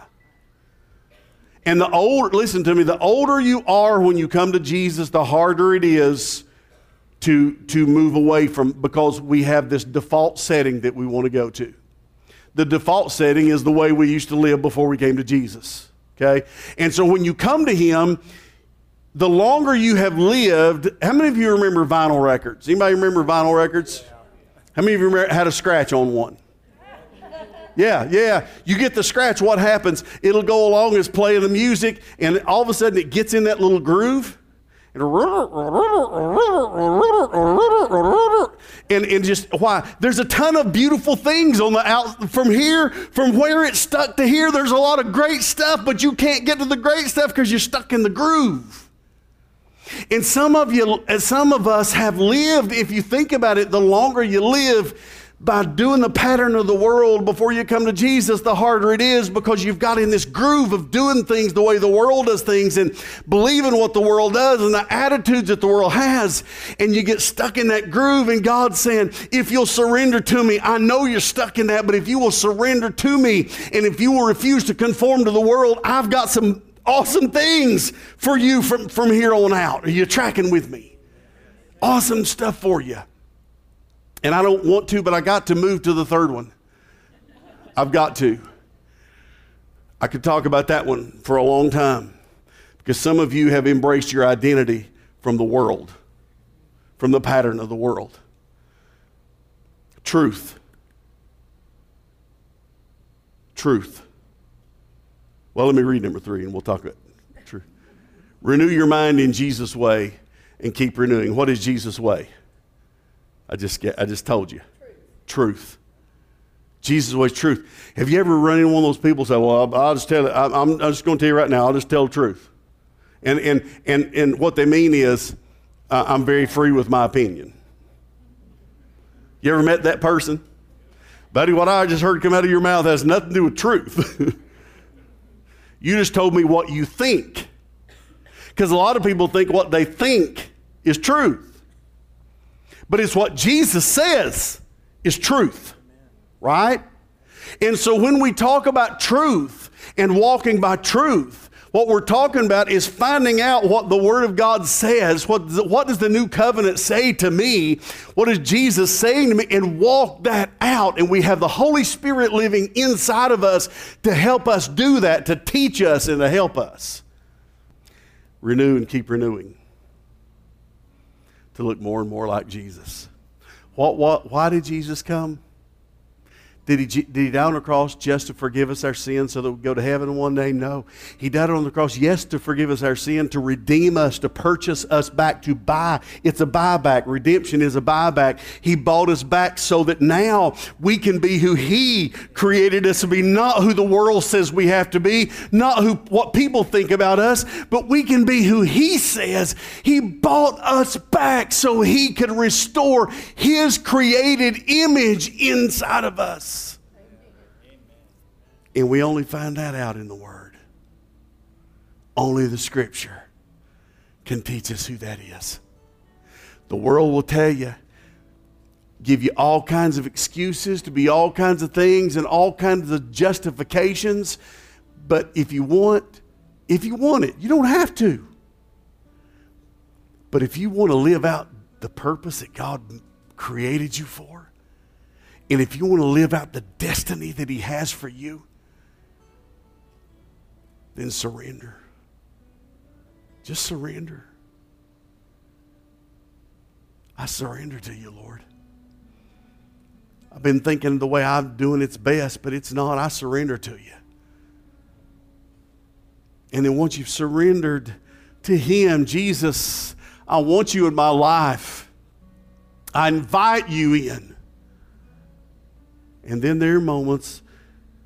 And 1.65 1.79
the 1.79 1.89
older, 1.89 2.35
listen 2.35 2.63
to 2.65 2.75
me, 2.75 2.83
the 2.83 2.97
older 2.97 3.39
you 3.39 3.63
are 3.65 4.01
when 4.01 4.17
you 4.17 4.27
come 4.27 4.51
to 4.51 4.59
Jesus, 4.59 5.09
the 5.09 5.23
harder 5.23 5.73
it 5.73 5.85
is 5.85 6.43
to, 7.21 7.53
to 7.67 7.85
move 7.85 8.15
away 8.15 8.47
from, 8.47 8.73
because 8.73 9.21
we 9.21 9.43
have 9.43 9.69
this 9.69 9.85
default 9.85 10.39
setting 10.39 10.81
that 10.81 10.95
we 10.95 11.05
want 11.05 11.25
to 11.25 11.29
go 11.29 11.49
to 11.51 11.73
the 12.55 12.65
default 12.65 13.11
setting 13.11 13.47
is 13.47 13.63
the 13.63 13.71
way 13.71 13.91
we 13.91 14.11
used 14.11 14.29
to 14.29 14.35
live 14.35 14.61
before 14.61 14.87
we 14.87 14.97
came 14.97 15.17
to 15.17 15.23
Jesus. 15.23 15.89
Okay? 16.17 16.47
And 16.77 16.93
so 16.93 17.05
when 17.05 17.25
you 17.25 17.33
come 17.33 17.65
to 17.65 17.75
Him, 17.75 18.19
the 19.15 19.29
longer 19.29 19.75
you 19.75 19.95
have 19.95 20.17
lived, 20.17 20.89
how 21.01 21.13
many 21.13 21.29
of 21.29 21.37
you 21.37 21.51
remember 21.51 21.85
vinyl 21.85 22.23
records? 22.23 22.67
Anybody 22.69 22.95
remember 22.95 23.23
vinyl 23.23 23.55
records? 23.55 24.03
How 24.73 24.81
many 24.81 24.93
of 24.93 25.01
you 25.01 25.09
had 25.15 25.47
a 25.47 25.51
scratch 25.51 25.91
on 25.91 26.13
one? 26.13 26.37
Yeah, 27.75 28.07
yeah. 28.09 28.47
You 28.65 28.77
get 28.77 28.95
the 28.95 29.03
scratch, 29.03 29.41
what 29.41 29.59
happens? 29.59 30.03
It'll 30.21 30.43
go 30.43 30.67
along 30.67 30.95
as 30.95 31.07
playing 31.07 31.41
the 31.41 31.49
music, 31.49 32.01
and 32.19 32.39
all 32.39 32.61
of 32.61 32.69
a 32.69 32.73
sudden 32.73 32.99
it 32.99 33.09
gets 33.09 33.33
in 33.33 33.45
that 33.45 33.59
little 33.61 33.79
groove. 33.79 34.37
And, 38.89 39.05
and 39.05 39.23
just 39.23 39.47
why? 39.53 39.89
There's 40.01 40.19
a 40.19 40.25
ton 40.25 40.57
of 40.57 40.73
beautiful 40.73 41.15
things 41.15 41.61
on 41.61 41.71
the 41.71 41.87
out 41.87 42.29
from 42.29 42.51
here, 42.51 42.89
from 42.89 43.37
where 43.37 43.63
it's 43.63 43.79
stuck 43.79 44.17
to 44.17 44.27
here. 44.27 44.51
There's 44.51 44.71
a 44.71 44.77
lot 44.77 44.99
of 44.99 45.13
great 45.13 45.43
stuff, 45.43 45.85
but 45.85 46.03
you 46.03 46.11
can't 46.13 46.45
get 46.45 46.59
to 46.59 46.65
the 46.65 46.75
great 46.75 47.07
stuff 47.07 47.29
because 47.29 47.49
you're 47.49 47.59
stuck 47.59 47.93
in 47.93 48.03
the 48.03 48.09
groove. 48.09 48.89
And 50.09 50.25
some 50.25 50.55
of 50.55 50.73
you, 50.73 51.03
some 51.19 51.53
of 51.53 51.67
us 51.67 51.93
have 51.93 52.17
lived, 52.17 52.71
if 52.73 52.91
you 52.91 53.01
think 53.01 53.31
about 53.31 53.57
it, 53.57 53.71
the 53.71 53.81
longer 53.81 54.23
you 54.23 54.43
live, 54.43 55.20
by 55.43 55.63
doing 55.63 56.01
the 56.01 56.09
pattern 56.09 56.55
of 56.55 56.67
the 56.67 56.75
world 56.75 57.25
before 57.25 57.51
you 57.51 57.65
come 57.65 57.85
to 57.87 57.93
Jesus, 57.93 58.41
the 58.41 58.53
harder 58.53 58.93
it 58.93 59.01
is 59.01 59.27
because 59.27 59.63
you've 59.63 59.79
got 59.79 59.97
in 59.97 60.11
this 60.11 60.23
groove 60.23 60.71
of 60.71 60.91
doing 60.91 61.25
things 61.25 61.53
the 61.53 61.63
way 61.63 61.79
the 61.79 61.87
world 61.87 62.27
does 62.27 62.43
things 62.43 62.77
and 62.77 62.95
believing 63.27 63.75
what 63.75 63.93
the 63.93 64.01
world 64.01 64.33
does 64.33 64.61
and 64.61 64.71
the 64.71 64.85
attitudes 64.93 65.47
that 65.47 65.59
the 65.59 65.67
world 65.67 65.93
has. 65.93 66.43
And 66.79 66.95
you 66.95 67.01
get 67.01 67.21
stuck 67.21 67.57
in 67.57 67.69
that 67.69 67.89
groove, 67.89 68.29
and 68.29 68.43
God's 68.43 68.79
saying, 68.79 69.13
If 69.31 69.49
you'll 69.49 69.65
surrender 69.65 70.19
to 70.21 70.43
me, 70.43 70.59
I 70.61 70.77
know 70.77 71.05
you're 71.05 71.19
stuck 71.19 71.57
in 71.57 71.67
that, 71.67 71.87
but 71.87 71.95
if 71.95 72.07
you 72.07 72.19
will 72.19 72.31
surrender 72.31 72.91
to 72.91 73.17
me 73.17 73.49
and 73.73 73.85
if 73.85 73.99
you 73.99 74.11
will 74.11 74.27
refuse 74.27 74.63
to 74.65 74.75
conform 74.75 75.25
to 75.25 75.31
the 75.31 75.41
world, 75.41 75.79
I've 75.83 76.11
got 76.11 76.29
some 76.29 76.61
awesome 76.85 77.31
things 77.31 77.91
for 78.17 78.37
you 78.37 78.61
from, 78.61 78.89
from 78.89 79.11
here 79.11 79.33
on 79.33 79.53
out. 79.53 79.85
Are 79.85 79.89
you 79.89 80.05
tracking 80.05 80.51
with 80.51 80.69
me? 80.69 80.97
Awesome 81.81 82.25
stuff 82.25 82.59
for 82.59 82.79
you. 82.79 82.99
And 84.23 84.35
I 84.35 84.41
don't 84.41 84.63
want 84.63 84.87
to, 84.89 85.01
but 85.01 85.13
I 85.13 85.21
got 85.21 85.47
to 85.47 85.55
move 85.55 85.81
to 85.83 85.93
the 85.93 86.05
third 86.05 86.31
one. 86.31 86.51
I've 87.75 87.91
got 87.91 88.15
to. 88.17 88.39
I 89.99 90.07
could 90.07 90.23
talk 90.23 90.45
about 90.45 90.67
that 90.67 90.85
one 90.85 91.11
for 91.23 91.37
a 91.37 91.43
long 91.43 91.69
time 91.69 92.13
because 92.77 92.99
some 92.99 93.19
of 93.19 93.33
you 93.33 93.49
have 93.49 93.67
embraced 93.67 94.11
your 94.11 94.25
identity 94.25 94.89
from 95.21 95.37
the 95.37 95.43
world, 95.43 95.91
from 96.97 97.11
the 97.11 97.21
pattern 97.21 97.59
of 97.59 97.69
the 97.69 97.75
world. 97.75 98.19
Truth. 100.03 100.59
Truth. 103.55 104.01
Well, 105.53 105.67
let 105.67 105.75
me 105.75 105.83
read 105.83 106.01
number 106.01 106.19
three 106.19 106.43
and 106.43 106.51
we'll 106.51 106.61
talk 106.61 106.81
about 106.81 106.95
truth. 107.45 107.65
Renew 108.41 108.69
your 108.69 108.87
mind 108.87 109.19
in 109.19 109.33
Jesus' 109.33 109.75
way 109.75 110.15
and 110.59 110.73
keep 110.73 110.97
renewing. 110.97 111.35
What 111.35 111.49
is 111.49 111.63
Jesus' 111.63 111.99
way? 111.99 112.29
I 113.51 113.57
just, 113.57 113.85
I 113.97 114.05
just 114.05 114.25
told 114.25 114.51
you. 114.51 114.61
Truth. 114.79 114.97
truth. 115.27 115.77
Jesus' 116.81 117.13
was 117.13 117.33
truth. 117.33 117.93
Have 117.95 118.09
you 118.09 118.19
ever 118.19 118.37
run 118.39 118.57
into 118.57 118.69
one 118.69 118.77
of 118.77 118.83
those 118.83 118.97
people 118.97 119.25
say, 119.25 119.37
Well, 119.37 119.51
I'll, 119.51 119.75
I'll 119.75 119.93
just 119.93 120.09
tell 120.09 120.25
it, 120.25 120.31
I'm, 120.31 120.53
I'm 120.53 120.79
just 120.79 121.05
going 121.05 121.17
to 121.17 121.21
tell 121.21 121.27
you 121.27 121.35
right 121.35 121.49
now, 121.49 121.67
I'll 121.67 121.73
just 121.73 121.89
tell 121.89 122.07
the 122.07 122.13
truth. 122.13 122.49
And, 123.21 123.39
and, 123.39 123.69
and, 123.85 124.15
and 124.15 124.39
what 124.39 124.55
they 124.55 124.65
mean 124.65 124.93
is, 124.93 125.35
uh, 125.91 126.05
I'm 126.07 126.25
very 126.25 126.45
free 126.47 126.71
with 126.71 126.89
my 126.89 127.03
opinion. 127.03 127.53
You 129.41 129.53
ever 129.53 129.61
met 129.61 129.83
that 129.83 130.01
person? 130.01 130.43
Buddy, 131.33 131.53
what 131.53 131.67
I 131.67 131.85
just 131.85 132.01
heard 132.01 132.21
come 132.21 132.33
out 132.33 132.43
of 132.43 132.49
your 132.49 132.61
mouth 132.61 132.85
has 132.85 133.03
nothing 133.03 133.29
to 133.29 133.35
do 133.35 133.43
with 133.45 133.57
truth. 133.57 134.35
you 135.79 135.97
just 135.97 136.13
told 136.13 136.33
me 136.33 136.43
what 136.43 136.69
you 136.69 136.85
think. 136.85 137.47
Because 138.49 138.71
a 138.71 138.75
lot 138.75 138.97
of 138.97 139.03
people 139.03 139.27
think 139.27 139.51
what 139.51 139.71
they 139.71 139.85
think 139.85 140.51
is 140.83 140.97
truth. 140.97 141.50
But 142.91 142.99
it's 142.99 143.15
what 143.15 143.35
Jesus 143.35 143.85
says 143.85 144.59
is 145.05 145.17
truth, 145.17 145.75
right? 146.41 146.83
And 147.61 147.77
so 147.77 147.95
when 147.95 148.19
we 148.19 148.33
talk 148.33 148.65
about 148.65 148.99
truth 148.99 149.69
and 149.95 150.17
walking 150.17 150.59
by 150.59 150.75
truth, 150.75 151.49
what 151.71 151.87
we're 151.87 152.01
talking 152.01 152.45
about 152.45 152.69
is 152.69 152.85
finding 152.85 153.39
out 153.39 153.63
what 153.63 153.87
the 153.87 153.95
Word 153.95 154.25
of 154.25 154.35
God 154.35 154.65
says. 154.67 155.25
What, 155.25 155.43
what 155.69 155.87
does 155.87 155.99
the 155.99 156.09
new 156.09 156.27
covenant 156.27 156.79
say 156.79 157.13
to 157.13 157.31
me? 157.31 157.75
What 158.15 158.27
is 158.27 158.39
Jesus 158.39 158.93
saying 158.99 159.29
to 159.29 159.35
me? 159.35 159.47
And 159.49 159.79
walk 159.79 160.25
that 160.25 160.51
out. 160.59 160.99
And 160.99 161.09
we 161.09 161.21
have 161.21 161.39
the 161.39 161.47
Holy 161.47 161.85
Spirit 161.85 162.33
living 162.33 162.73
inside 162.75 163.31
of 163.31 163.45
us 163.45 163.69
to 164.03 164.13
help 164.13 164.49
us 164.49 164.67
do 164.67 164.99
that, 164.99 165.25
to 165.27 165.37
teach 165.37 165.81
us 165.81 166.09
and 166.09 166.19
to 166.19 166.29
help 166.29 166.57
us. 166.57 167.03
Renew 168.41 168.75
and 168.75 168.89
keep 168.89 169.09
renewing 169.09 169.55
to 171.61 171.67
look 171.67 171.79
more 171.79 172.01
and 172.01 172.09
more 172.09 172.27
like 172.27 172.47
Jesus. 172.47 173.07
What, 173.75 173.97
what, 173.97 174.31
why 174.31 174.49
did 174.49 174.65
Jesus 174.65 175.01
come? 175.01 175.39
Did 176.67 176.79
he, 176.79 176.85
did 176.85 177.15
he 177.15 177.31
die 177.31 177.43
on 177.43 177.55
the 177.55 177.61
cross 177.61 177.95
just 177.95 178.27
to 178.27 178.35
forgive 178.35 178.69
us 178.69 178.83
our 178.83 178.93
sins 178.93 179.33
so 179.33 179.41
that 179.41 179.51
we 179.51 179.61
go 179.61 179.73
to 179.73 179.81
heaven 179.81 180.15
one 180.15 180.35
day? 180.35 180.51
No. 180.51 180.85
He 181.17 181.27
died 181.27 181.49
on 181.49 181.63
the 181.63 181.71
cross, 181.71 181.97
yes, 181.97 182.23
to 182.25 182.37
forgive 182.37 182.69
us 182.69 182.83
our 182.83 182.95
sin, 182.95 183.29
to 183.29 183.39
redeem 183.39 183.97
us, 183.97 184.19
to 184.19 184.29
purchase 184.29 184.85
us 184.85 185.09
back, 185.09 185.41
to 185.41 185.55
buy. 185.55 186.01
It's 186.23 186.39
a 186.39 186.45
buyback. 186.45 187.03
Redemption 187.07 187.63
is 187.63 187.75
a 187.75 187.81
buyback. 187.81 188.39
He 188.61 188.75
bought 188.75 189.09
us 189.09 189.23
back 189.23 189.57
so 189.57 189.83
that 189.85 190.01
now 190.01 190.55
we 190.79 190.99
can 190.99 191.17
be 191.17 191.39
who 191.39 191.55
He 191.55 192.09
created 192.09 192.85
us 192.85 193.01
to 193.01 193.07
be, 193.07 193.23
not 193.23 193.63
who 193.63 193.73
the 193.73 193.81
world 193.81 194.23
says 194.23 194.53
we 194.53 194.67
have 194.67 194.91
to 194.91 194.99
be, 194.99 195.31
not 195.51 195.79
who 195.79 195.95
what 196.09 196.31
people 196.31 196.63
think 196.63 196.91
about 196.91 197.17
us, 197.17 197.43
but 197.71 197.87
we 197.87 198.03
can 198.03 198.23
be 198.23 198.43
who 198.43 198.61
He 198.61 198.99
says. 198.99 199.55
He 199.81 199.99
bought 199.99 200.59
us 200.59 200.95
back 200.95 201.53
so 201.53 201.81
He 201.81 202.13
could 202.13 202.31
restore 202.31 203.09
His 203.33 203.79
created 203.79 204.69
image 204.69 205.35
inside 205.41 206.03
of 206.03 206.19
us. 206.19 206.60
And 208.75 208.89
we 208.89 209.03
only 209.03 209.23
find 209.23 209.57
that 209.57 209.75
out 209.75 209.95
in 209.95 210.07
the 210.07 210.15
Word. 210.15 210.57
Only 212.15 212.47
the 212.47 212.57
Scripture 212.57 213.23
can 214.25 214.41
teach 214.41 214.71
us 214.71 214.85
who 214.85 214.97
that 214.97 215.19
is. 215.19 215.59
The 216.69 216.75
world 216.75 217.11
will 217.11 217.21
tell 217.21 217.49
you, 217.49 217.75
give 219.03 219.23
you 219.23 219.31
all 219.35 219.61
kinds 219.63 219.97
of 219.97 220.07
excuses 220.07 220.81
to 220.83 220.91
be 220.91 221.09
all 221.09 221.31
kinds 221.31 221.61
of 221.61 221.73
things 221.73 222.15
and 222.15 222.25
all 222.25 222.53
kinds 222.53 222.91
of 222.91 223.11
justifications. 223.11 224.37
But 225.07 225.31
if 225.35 225.51
you 225.51 225.63
want, 225.63 226.21
if 226.67 226.85
you 226.85 226.95
want 226.95 227.25
it, 227.25 227.35
you 227.39 227.49
don't 227.49 227.65
have 227.65 227.93
to. 227.95 228.27
But 230.29 230.43
if 230.43 230.57
you 230.57 230.69
want 230.69 230.91
to 230.91 230.97
live 230.97 231.25
out 231.25 231.49
the 231.81 231.89
purpose 231.89 232.39
that 232.39 232.53
God 232.53 233.01
created 233.35 233.97
you 233.97 234.05
for, 234.05 234.51
and 235.49 235.59
if 235.59 235.75
you 235.75 235.85
want 235.85 236.01
to 236.01 236.05
live 236.05 236.33
out 236.33 236.53
the 236.53 236.61
destiny 236.61 237.33
that 237.33 237.49
He 237.49 237.59
has 237.59 237.91
for 237.91 238.07
you, 238.07 238.43
then 240.95 241.11
surrender. 241.11 241.77
Just 243.43 243.63
surrender. 243.63 244.25
I 247.17 247.25
surrender 247.25 247.79
to 247.79 247.93
you, 247.93 248.11
Lord. 248.11 248.43
I've 250.33 250.41
been 250.41 250.61
thinking 250.61 250.99
the 250.99 251.07
way 251.07 251.23
I'm 251.23 251.57
doing 251.57 251.81
it's 251.81 251.97
best, 251.97 252.41
but 252.41 252.53
it's 252.53 252.71
not. 252.71 252.97
I 252.97 253.09
surrender 253.09 253.57
to 253.57 253.71
you. 253.71 253.93
And 256.53 256.65
then 256.65 256.77
once 256.77 256.97
you've 256.97 257.09
surrendered 257.09 257.93
to 258.43 258.57
Him, 258.57 259.05
Jesus, 259.05 259.95
I 260.27 260.37
want 260.39 260.73
you 260.73 260.87
in 260.87 260.95
my 260.95 261.09
life. 261.09 261.89
I 262.93 263.07
invite 263.07 263.69
you 263.69 263.93
in. 263.93 264.35
And 266.23 266.41
then 266.41 266.59
there 266.59 266.77
are 266.77 266.81
moments 266.81 267.41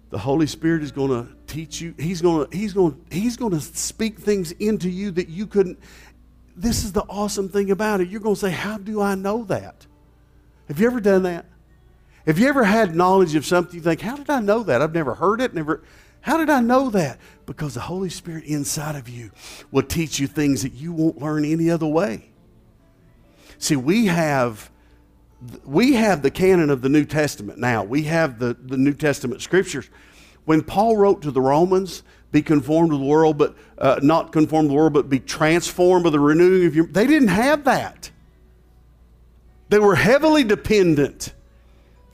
the 0.10 0.18
Holy 0.18 0.48
Spirit 0.48 0.84
is 0.84 0.92
going 0.92 1.10
to 1.10 1.35
teach 1.48 1.82
you. 1.82 1.94
He's 1.98 2.22
going 2.22 2.50
to 2.50 2.58
he's 2.58 2.74
going 2.74 3.00
he's 3.12 3.38
going 3.38 3.52
to 3.52 3.62
speak 3.62 4.20
things 4.20 4.52
into 4.54 4.90
you 4.90 5.12
that 5.12 5.30
you 5.30 5.48
couldn't 5.48 5.80
This 6.56 6.84
is 6.84 6.92
the 6.92 7.04
awesome 7.04 7.50
thing 7.50 7.72
about 7.72 8.02
it. 8.02 8.10
You're 8.10 8.22
going 8.22 8.36
to 8.36 8.42
say, 8.42 8.52
"How 8.52 8.78
do 8.78 9.02
I 9.02 9.16
know 9.16 9.44
that?" 9.46 9.86
Have 10.68 10.80
you 10.80 10.88
ever 10.88 11.00
done 11.00 11.24
that? 11.24 11.46
Have 12.26 12.40
you 12.40 12.48
ever 12.48 12.64
had 12.64 12.96
knowledge 12.96 13.36
of 13.36 13.46
something 13.46 13.76
you 13.76 13.82
think, 13.82 14.02
"How 14.02 14.16
did 14.16 14.30
I 14.30 14.40
know 14.40 14.64
that? 14.64 14.82
I've 14.82 14.94
never 14.94 15.16
heard 15.16 15.42
it, 15.42 15.54
never 15.54 15.84
how 16.26 16.38
did 16.38 16.50
I 16.50 16.60
know 16.60 16.90
that? 16.90 17.20
Because 17.46 17.76
the 17.76 17.82
Holy 17.82 18.10
Spirit 18.10 18.46
inside 18.46 18.96
of 18.96 19.08
you 19.08 19.30
will 19.70 19.84
teach 19.84 20.18
you 20.18 20.26
things 20.26 20.64
that 20.64 20.74
you 20.74 20.92
won't 20.92 21.22
learn 21.22 21.46
any 21.46 21.70
other 21.70 21.86
way. 21.86 22.32
See, 23.60 23.76
we 23.76 24.08
have 24.08 24.72
we 25.64 25.94
have 25.94 26.24
the 26.24 26.32
canon 26.32 26.72
of 26.72 26.82
the 26.82 26.90
New 26.90 27.06
Testament 27.06 27.60
now. 27.60 27.84
We 27.84 28.04
have 28.04 28.40
the, 28.40 28.58
the 28.60 28.76
New 28.76 28.94
Testament 28.94 29.44
scriptures. 29.44 29.88
When 30.46 30.64
Paul 30.64 30.96
wrote 30.96 31.24
to 31.24 31.32
the 31.32 31.42
Romans, 31.42 32.04
be 32.32 32.42
conformed 32.42 32.92
to 32.92 32.98
the 32.98 33.04
world, 33.06 33.38
but 33.38 33.56
uh, 33.78 34.00
not 34.02 34.32
conformed 34.32 34.68
to 34.68 34.70
the 34.70 34.76
world, 34.76 34.94
but 34.94 35.10
be 35.10 35.20
transformed 35.20 36.04
by 36.04 36.12
the 36.12 36.20
renewing 36.20 36.68
of 36.68 36.76
your. 36.76 36.86
They 36.86 37.08
didn't 37.08 37.30
have 37.30 37.64
that. 37.66 38.12
They 39.70 39.80
were 39.80 39.96
heavily 39.96 40.44
dependent 40.44 41.34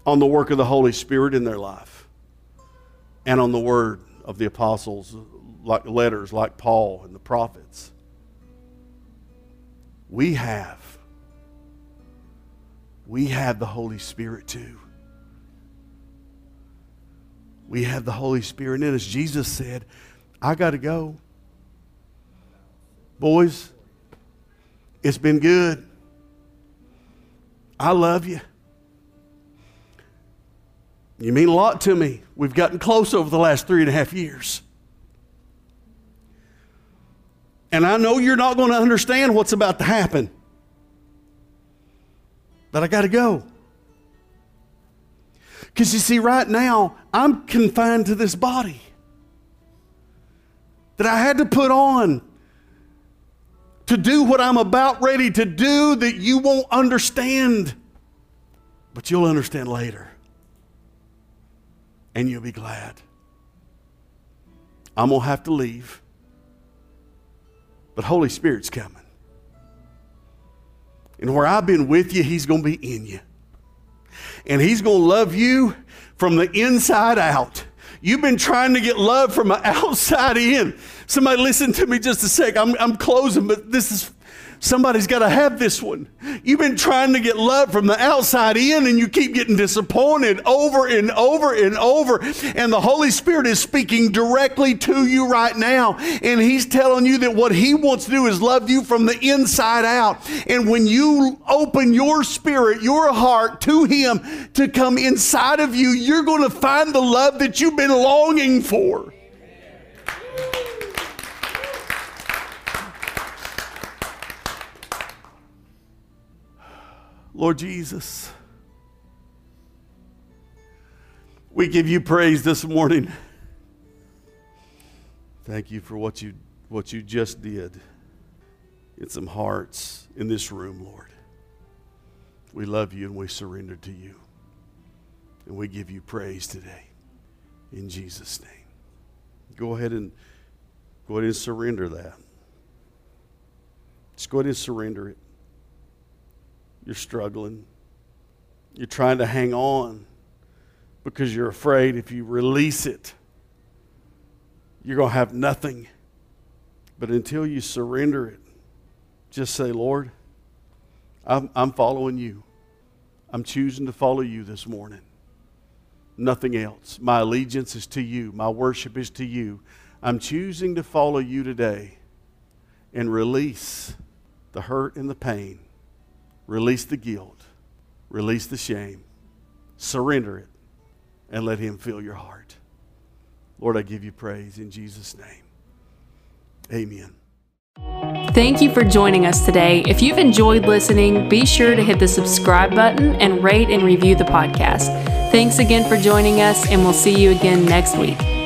on 0.05 0.19
the 0.19 0.25
work 0.25 0.49
of 0.49 0.57
the 0.57 0.65
Holy 0.65 0.93
Spirit 0.93 1.35
in 1.35 1.43
their 1.43 1.57
life 1.57 2.07
and 3.25 3.39
on 3.39 3.51
the 3.51 3.59
word 3.59 4.01
of 4.23 4.37
the 4.37 4.45
apostles, 4.45 5.15
like 5.63 5.85
letters 5.85 6.31
like 6.31 6.57
Paul 6.57 7.03
and 7.03 7.13
the 7.13 7.19
prophets. 7.19 7.91
We 10.09 10.35
have. 10.35 10.97
We 13.05 13.27
have 13.27 13.59
the 13.59 13.65
Holy 13.65 13.99
Spirit 13.99 14.47
too 14.47 14.80
we 17.71 17.85
have 17.85 18.03
the 18.03 18.11
Holy 18.11 18.41
Spirit 18.41 18.83
in 18.83 18.93
us. 18.93 19.01
Jesus 19.01 19.47
said, 19.47 19.85
I 20.41 20.55
got 20.55 20.71
to 20.71 20.77
go. 20.77 21.15
Boys, 23.17 23.71
it's 25.01 25.17
been 25.17 25.39
good. 25.39 25.87
I 27.79 27.91
love 27.91 28.27
you. 28.27 28.41
You 31.17 31.31
mean 31.31 31.47
a 31.47 31.53
lot 31.53 31.79
to 31.81 31.95
me. 31.95 32.23
We've 32.35 32.53
gotten 32.53 32.77
close 32.77 33.13
over 33.13 33.29
the 33.29 33.39
last 33.39 33.67
three 33.67 33.79
and 33.79 33.89
a 33.89 33.93
half 33.93 34.11
years. 34.11 34.61
And 37.71 37.85
I 37.85 37.95
know 37.95 38.17
you're 38.17 38.35
not 38.35 38.57
going 38.57 38.71
to 38.71 38.77
understand 38.77 39.33
what's 39.33 39.53
about 39.53 39.79
to 39.79 39.85
happen. 39.85 40.29
But 42.73 42.83
I 42.83 42.89
got 42.89 43.03
to 43.03 43.07
go. 43.07 43.45
Because 45.73 45.93
you 45.93 45.99
see, 45.99 46.19
right 46.19 46.47
now, 46.47 46.97
I'm 47.13 47.45
confined 47.47 48.07
to 48.07 48.15
this 48.15 48.35
body 48.35 48.81
that 50.97 51.07
I 51.07 51.19
had 51.19 51.37
to 51.39 51.45
put 51.45 51.71
on 51.71 52.21
to 53.87 53.97
do 53.97 54.23
what 54.23 54.39
I'm 54.39 54.57
about 54.57 55.01
ready 55.01 55.31
to 55.31 55.45
do 55.45 55.95
that 55.95 56.15
you 56.15 56.37
won't 56.37 56.67
understand, 56.71 57.73
but 58.93 59.09
you'll 59.09 59.25
understand 59.25 59.67
later. 59.67 60.09
And 62.13 62.29
you'll 62.29 62.41
be 62.41 62.51
glad. 62.51 62.95
I'm 64.95 65.09
going 65.09 65.21
to 65.21 65.27
have 65.27 65.43
to 65.43 65.51
leave. 65.51 66.01
But 67.95 68.03
Holy 68.05 68.29
Spirit's 68.29 68.69
coming. 68.69 69.01
And 71.19 71.33
where 71.33 71.47
I've 71.47 71.65
been 71.65 71.87
with 71.87 72.13
you, 72.13 72.23
He's 72.23 72.45
going 72.45 72.63
to 72.63 72.77
be 72.77 72.95
in 72.95 73.05
you. 73.05 73.19
And 74.45 74.61
He's 74.61 74.81
going 74.81 74.99
to 74.99 75.05
love 75.05 75.35
you 75.35 75.75
from 76.15 76.35
the 76.35 76.51
inside 76.51 77.17
out. 77.17 77.65
You've 78.01 78.21
been 78.21 78.37
trying 78.37 78.73
to 78.73 78.81
get 78.81 78.97
love 78.97 79.33
from 79.33 79.49
the 79.49 79.61
outside 79.67 80.37
in. 80.37 80.77
Somebody 81.07 81.41
listen 81.41 81.71
to 81.73 81.85
me 81.85 81.99
just 81.99 82.23
a 82.23 82.29
sec. 82.29 82.57
I'm, 82.57 82.75
I'm 82.79 82.97
closing, 82.97 83.47
but 83.47 83.71
this 83.71 83.91
is 83.91 84.11
Somebody's 84.63 85.07
got 85.07 85.19
to 85.19 85.29
have 85.29 85.57
this 85.57 85.81
one. 85.81 86.07
You've 86.43 86.59
been 86.59 86.75
trying 86.75 87.13
to 87.13 87.19
get 87.19 87.35
love 87.35 87.71
from 87.71 87.87
the 87.87 87.99
outside 87.99 88.57
in 88.57 88.85
and 88.85 88.99
you 88.99 89.09
keep 89.09 89.33
getting 89.33 89.55
disappointed 89.55 90.39
over 90.45 90.87
and 90.87 91.09
over 91.09 91.55
and 91.55 91.75
over. 91.79 92.21
And 92.55 92.71
the 92.71 92.79
Holy 92.79 93.09
Spirit 93.09 93.47
is 93.47 93.59
speaking 93.59 94.11
directly 94.11 94.75
to 94.75 95.07
you 95.07 95.27
right 95.27 95.57
now. 95.57 95.97
And 95.97 96.39
He's 96.39 96.67
telling 96.67 97.07
you 97.07 97.17
that 97.17 97.33
what 97.33 97.51
He 97.51 97.73
wants 97.73 98.05
to 98.05 98.11
do 98.11 98.27
is 98.27 98.39
love 98.39 98.69
you 98.69 98.83
from 98.83 99.07
the 99.07 99.17
inside 99.19 99.83
out. 99.83 100.29
And 100.45 100.69
when 100.69 100.85
you 100.85 101.41
open 101.49 101.91
your 101.91 102.23
spirit, 102.23 102.83
your 102.83 103.11
heart 103.11 103.61
to 103.61 103.85
Him 103.85 104.49
to 104.53 104.67
come 104.67 104.99
inside 104.99 105.59
of 105.59 105.73
you, 105.73 105.89
you're 105.89 106.21
going 106.21 106.43
to 106.43 106.55
find 106.55 106.93
the 106.93 107.01
love 107.01 107.39
that 107.39 107.59
you've 107.59 107.77
been 107.77 107.89
longing 107.89 108.61
for. 108.61 109.11
Lord 117.41 117.57
Jesus, 117.57 118.31
we 121.49 121.67
give 121.67 121.87
you 121.87 121.99
praise 121.99 122.43
this 122.43 122.63
morning. 122.63 123.11
Thank 125.45 125.71
you 125.71 125.81
for 125.81 125.97
what 125.97 126.21
you, 126.21 126.35
what 126.69 126.93
you 126.93 127.01
just 127.01 127.41
did 127.41 127.81
in 128.99 129.09
some 129.09 129.25
hearts 129.25 130.07
in 130.15 130.27
this 130.27 130.51
room, 130.51 130.85
Lord. 130.85 131.07
We 132.53 132.65
love 132.65 132.93
you 132.93 133.07
and 133.07 133.15
we 133.15 133.27
surrender 133.27 133.75
to 133.75 133.91
you. 133.91 134.13
And 135.47 135.55
we 135.55 135.67
give 135.67 135.89
you 135.89 135.99
praise 135.99 136.45
today 136.45 136.89
in 137.73 137.89
Jesus' 137.89 138.39
name. 138.39 138.51
Go 139.55 139.75
ahead 139.75 139.93
and 139.93 140.11
go 141.07 141.15
ahead 141.15 141.23
and 141.23 141.35
surrender 141.35 141.89
that. 141.89 142.13
Just 144.15 144.29
go 144.29 144.37
ahead 144.37 144.45
and 144.45 144.55
surrender 144.55 145.09
it. 145.09 145.17
You're 146.85 146.95
struggling. 146.95 147.65
You're 148.73 148.87
trying 148.87 149.19
to 149.19 149.25
hang 149.25 149.53
on 149.53 150.05
because 151.03 151.35
you're 151.35 151.49
afraid 151.49 151.95
if 151.95 152.11
you 152.11 152.23
release 152.23 152.85
it, 152.85 153.13
you're 154.83 154.97
going 154.97 155.09
to 155.09 155.13
have 155.13 155.33
nothing. 155.33 155.87
But 156.97 157.09
until 157.09 157.45
you 157.45 157.61
surrender 157.61 158.27
it, 158.27 158.39
just 159.29 159.55
say, 159.55 159.71
Lord, 159.71 160.11
I'm, 161.25 161.49
I'm 161.55 161.71
following 161.73 162.17
you. 162.17 162.43
I'm 163.31 163.43
choosing 163.43 163.85
to 163.85 163.93
follow 163.93 164.21
you 164.21 164.43
this 164.43 164.67
morning. 164.67 165.01
Nothing 166.17 166.55
else. 166.55 166.99
My 167.01 167.19
allegiance 167.19 167.75
is 167.75 167.87
to 167.87 168.01
you, 168.01 168.31
my 168.33 168.49
worship 168.49 168.97
is 168.97 169.09
to 169.11 169.25
you. 169.25 169.61
I'm 170.03 170.19
choosing 170.19 170.75
to 170.75 170.83
follow 170.83 171.19
you 171.19 171.43
today 171.43 171.97
and 172.93 173.11
release 173.11 173.95
the 174.51 174.61
hurt 174.61 174.95
and 174.95 175.09
the 175.09 175.15
pain 175.15 175.59
Release 176.51 176.83
the 176.83 176.97
guilt, 176.97 177.45
release 178.09 178.45
the 178.45 178.57
shame, 178.57 179.05
surrender 179.77 180.37
it, 180.37 180.49
and 181.29 181.45
let 181.45 181.59
Him 181.59 181.77
fill 181.77 182.01
your 182.01 182.15
heart. 182.15 182.57
Lord, 183.57 183.77
I 183.77 183.83
give 183.83 184.03
you 184.03 184.11
praise 184.11 184.57
in 184.57 184.69
Jesus' 184.69 185.15
name. 185.17 185.43
Amen. 186.73 187.15
Thank 188.33 188.61
you 188.61 188.69
for 188.69 188.83
joining 188.83 189.25
us 189.25 189.45
today. 189.45 189.81
If 189.87 190.01
you've 190.01 190.17
enjoyed 190.17 190.65
listening, 190.65 191.29
be 191.29 191.45
sure 191.45 191.73
to 191.73 191.81
hit 191.81 191.99
the 191.99 192.07
subscribe 192.09 192.75
button 192.75 193.15
and 193.21 193.41
rate 193.41 193.69
and 193.69 193.81
review 193.81 194.15
the 194.15 194.25
podcast. 194.25 194.87
Thanks 195.31 195.59
again 195.59 195.87
for 195.87 195.95
joining 195.95 196.41
us, 196.41 196.69
and 196.69 196.81
we'll 196.81 196.91
see 196.91 197.17
you 197.17 197.31
again 197.31 197.63
next 197.63 197.97
week. 197.97 198.40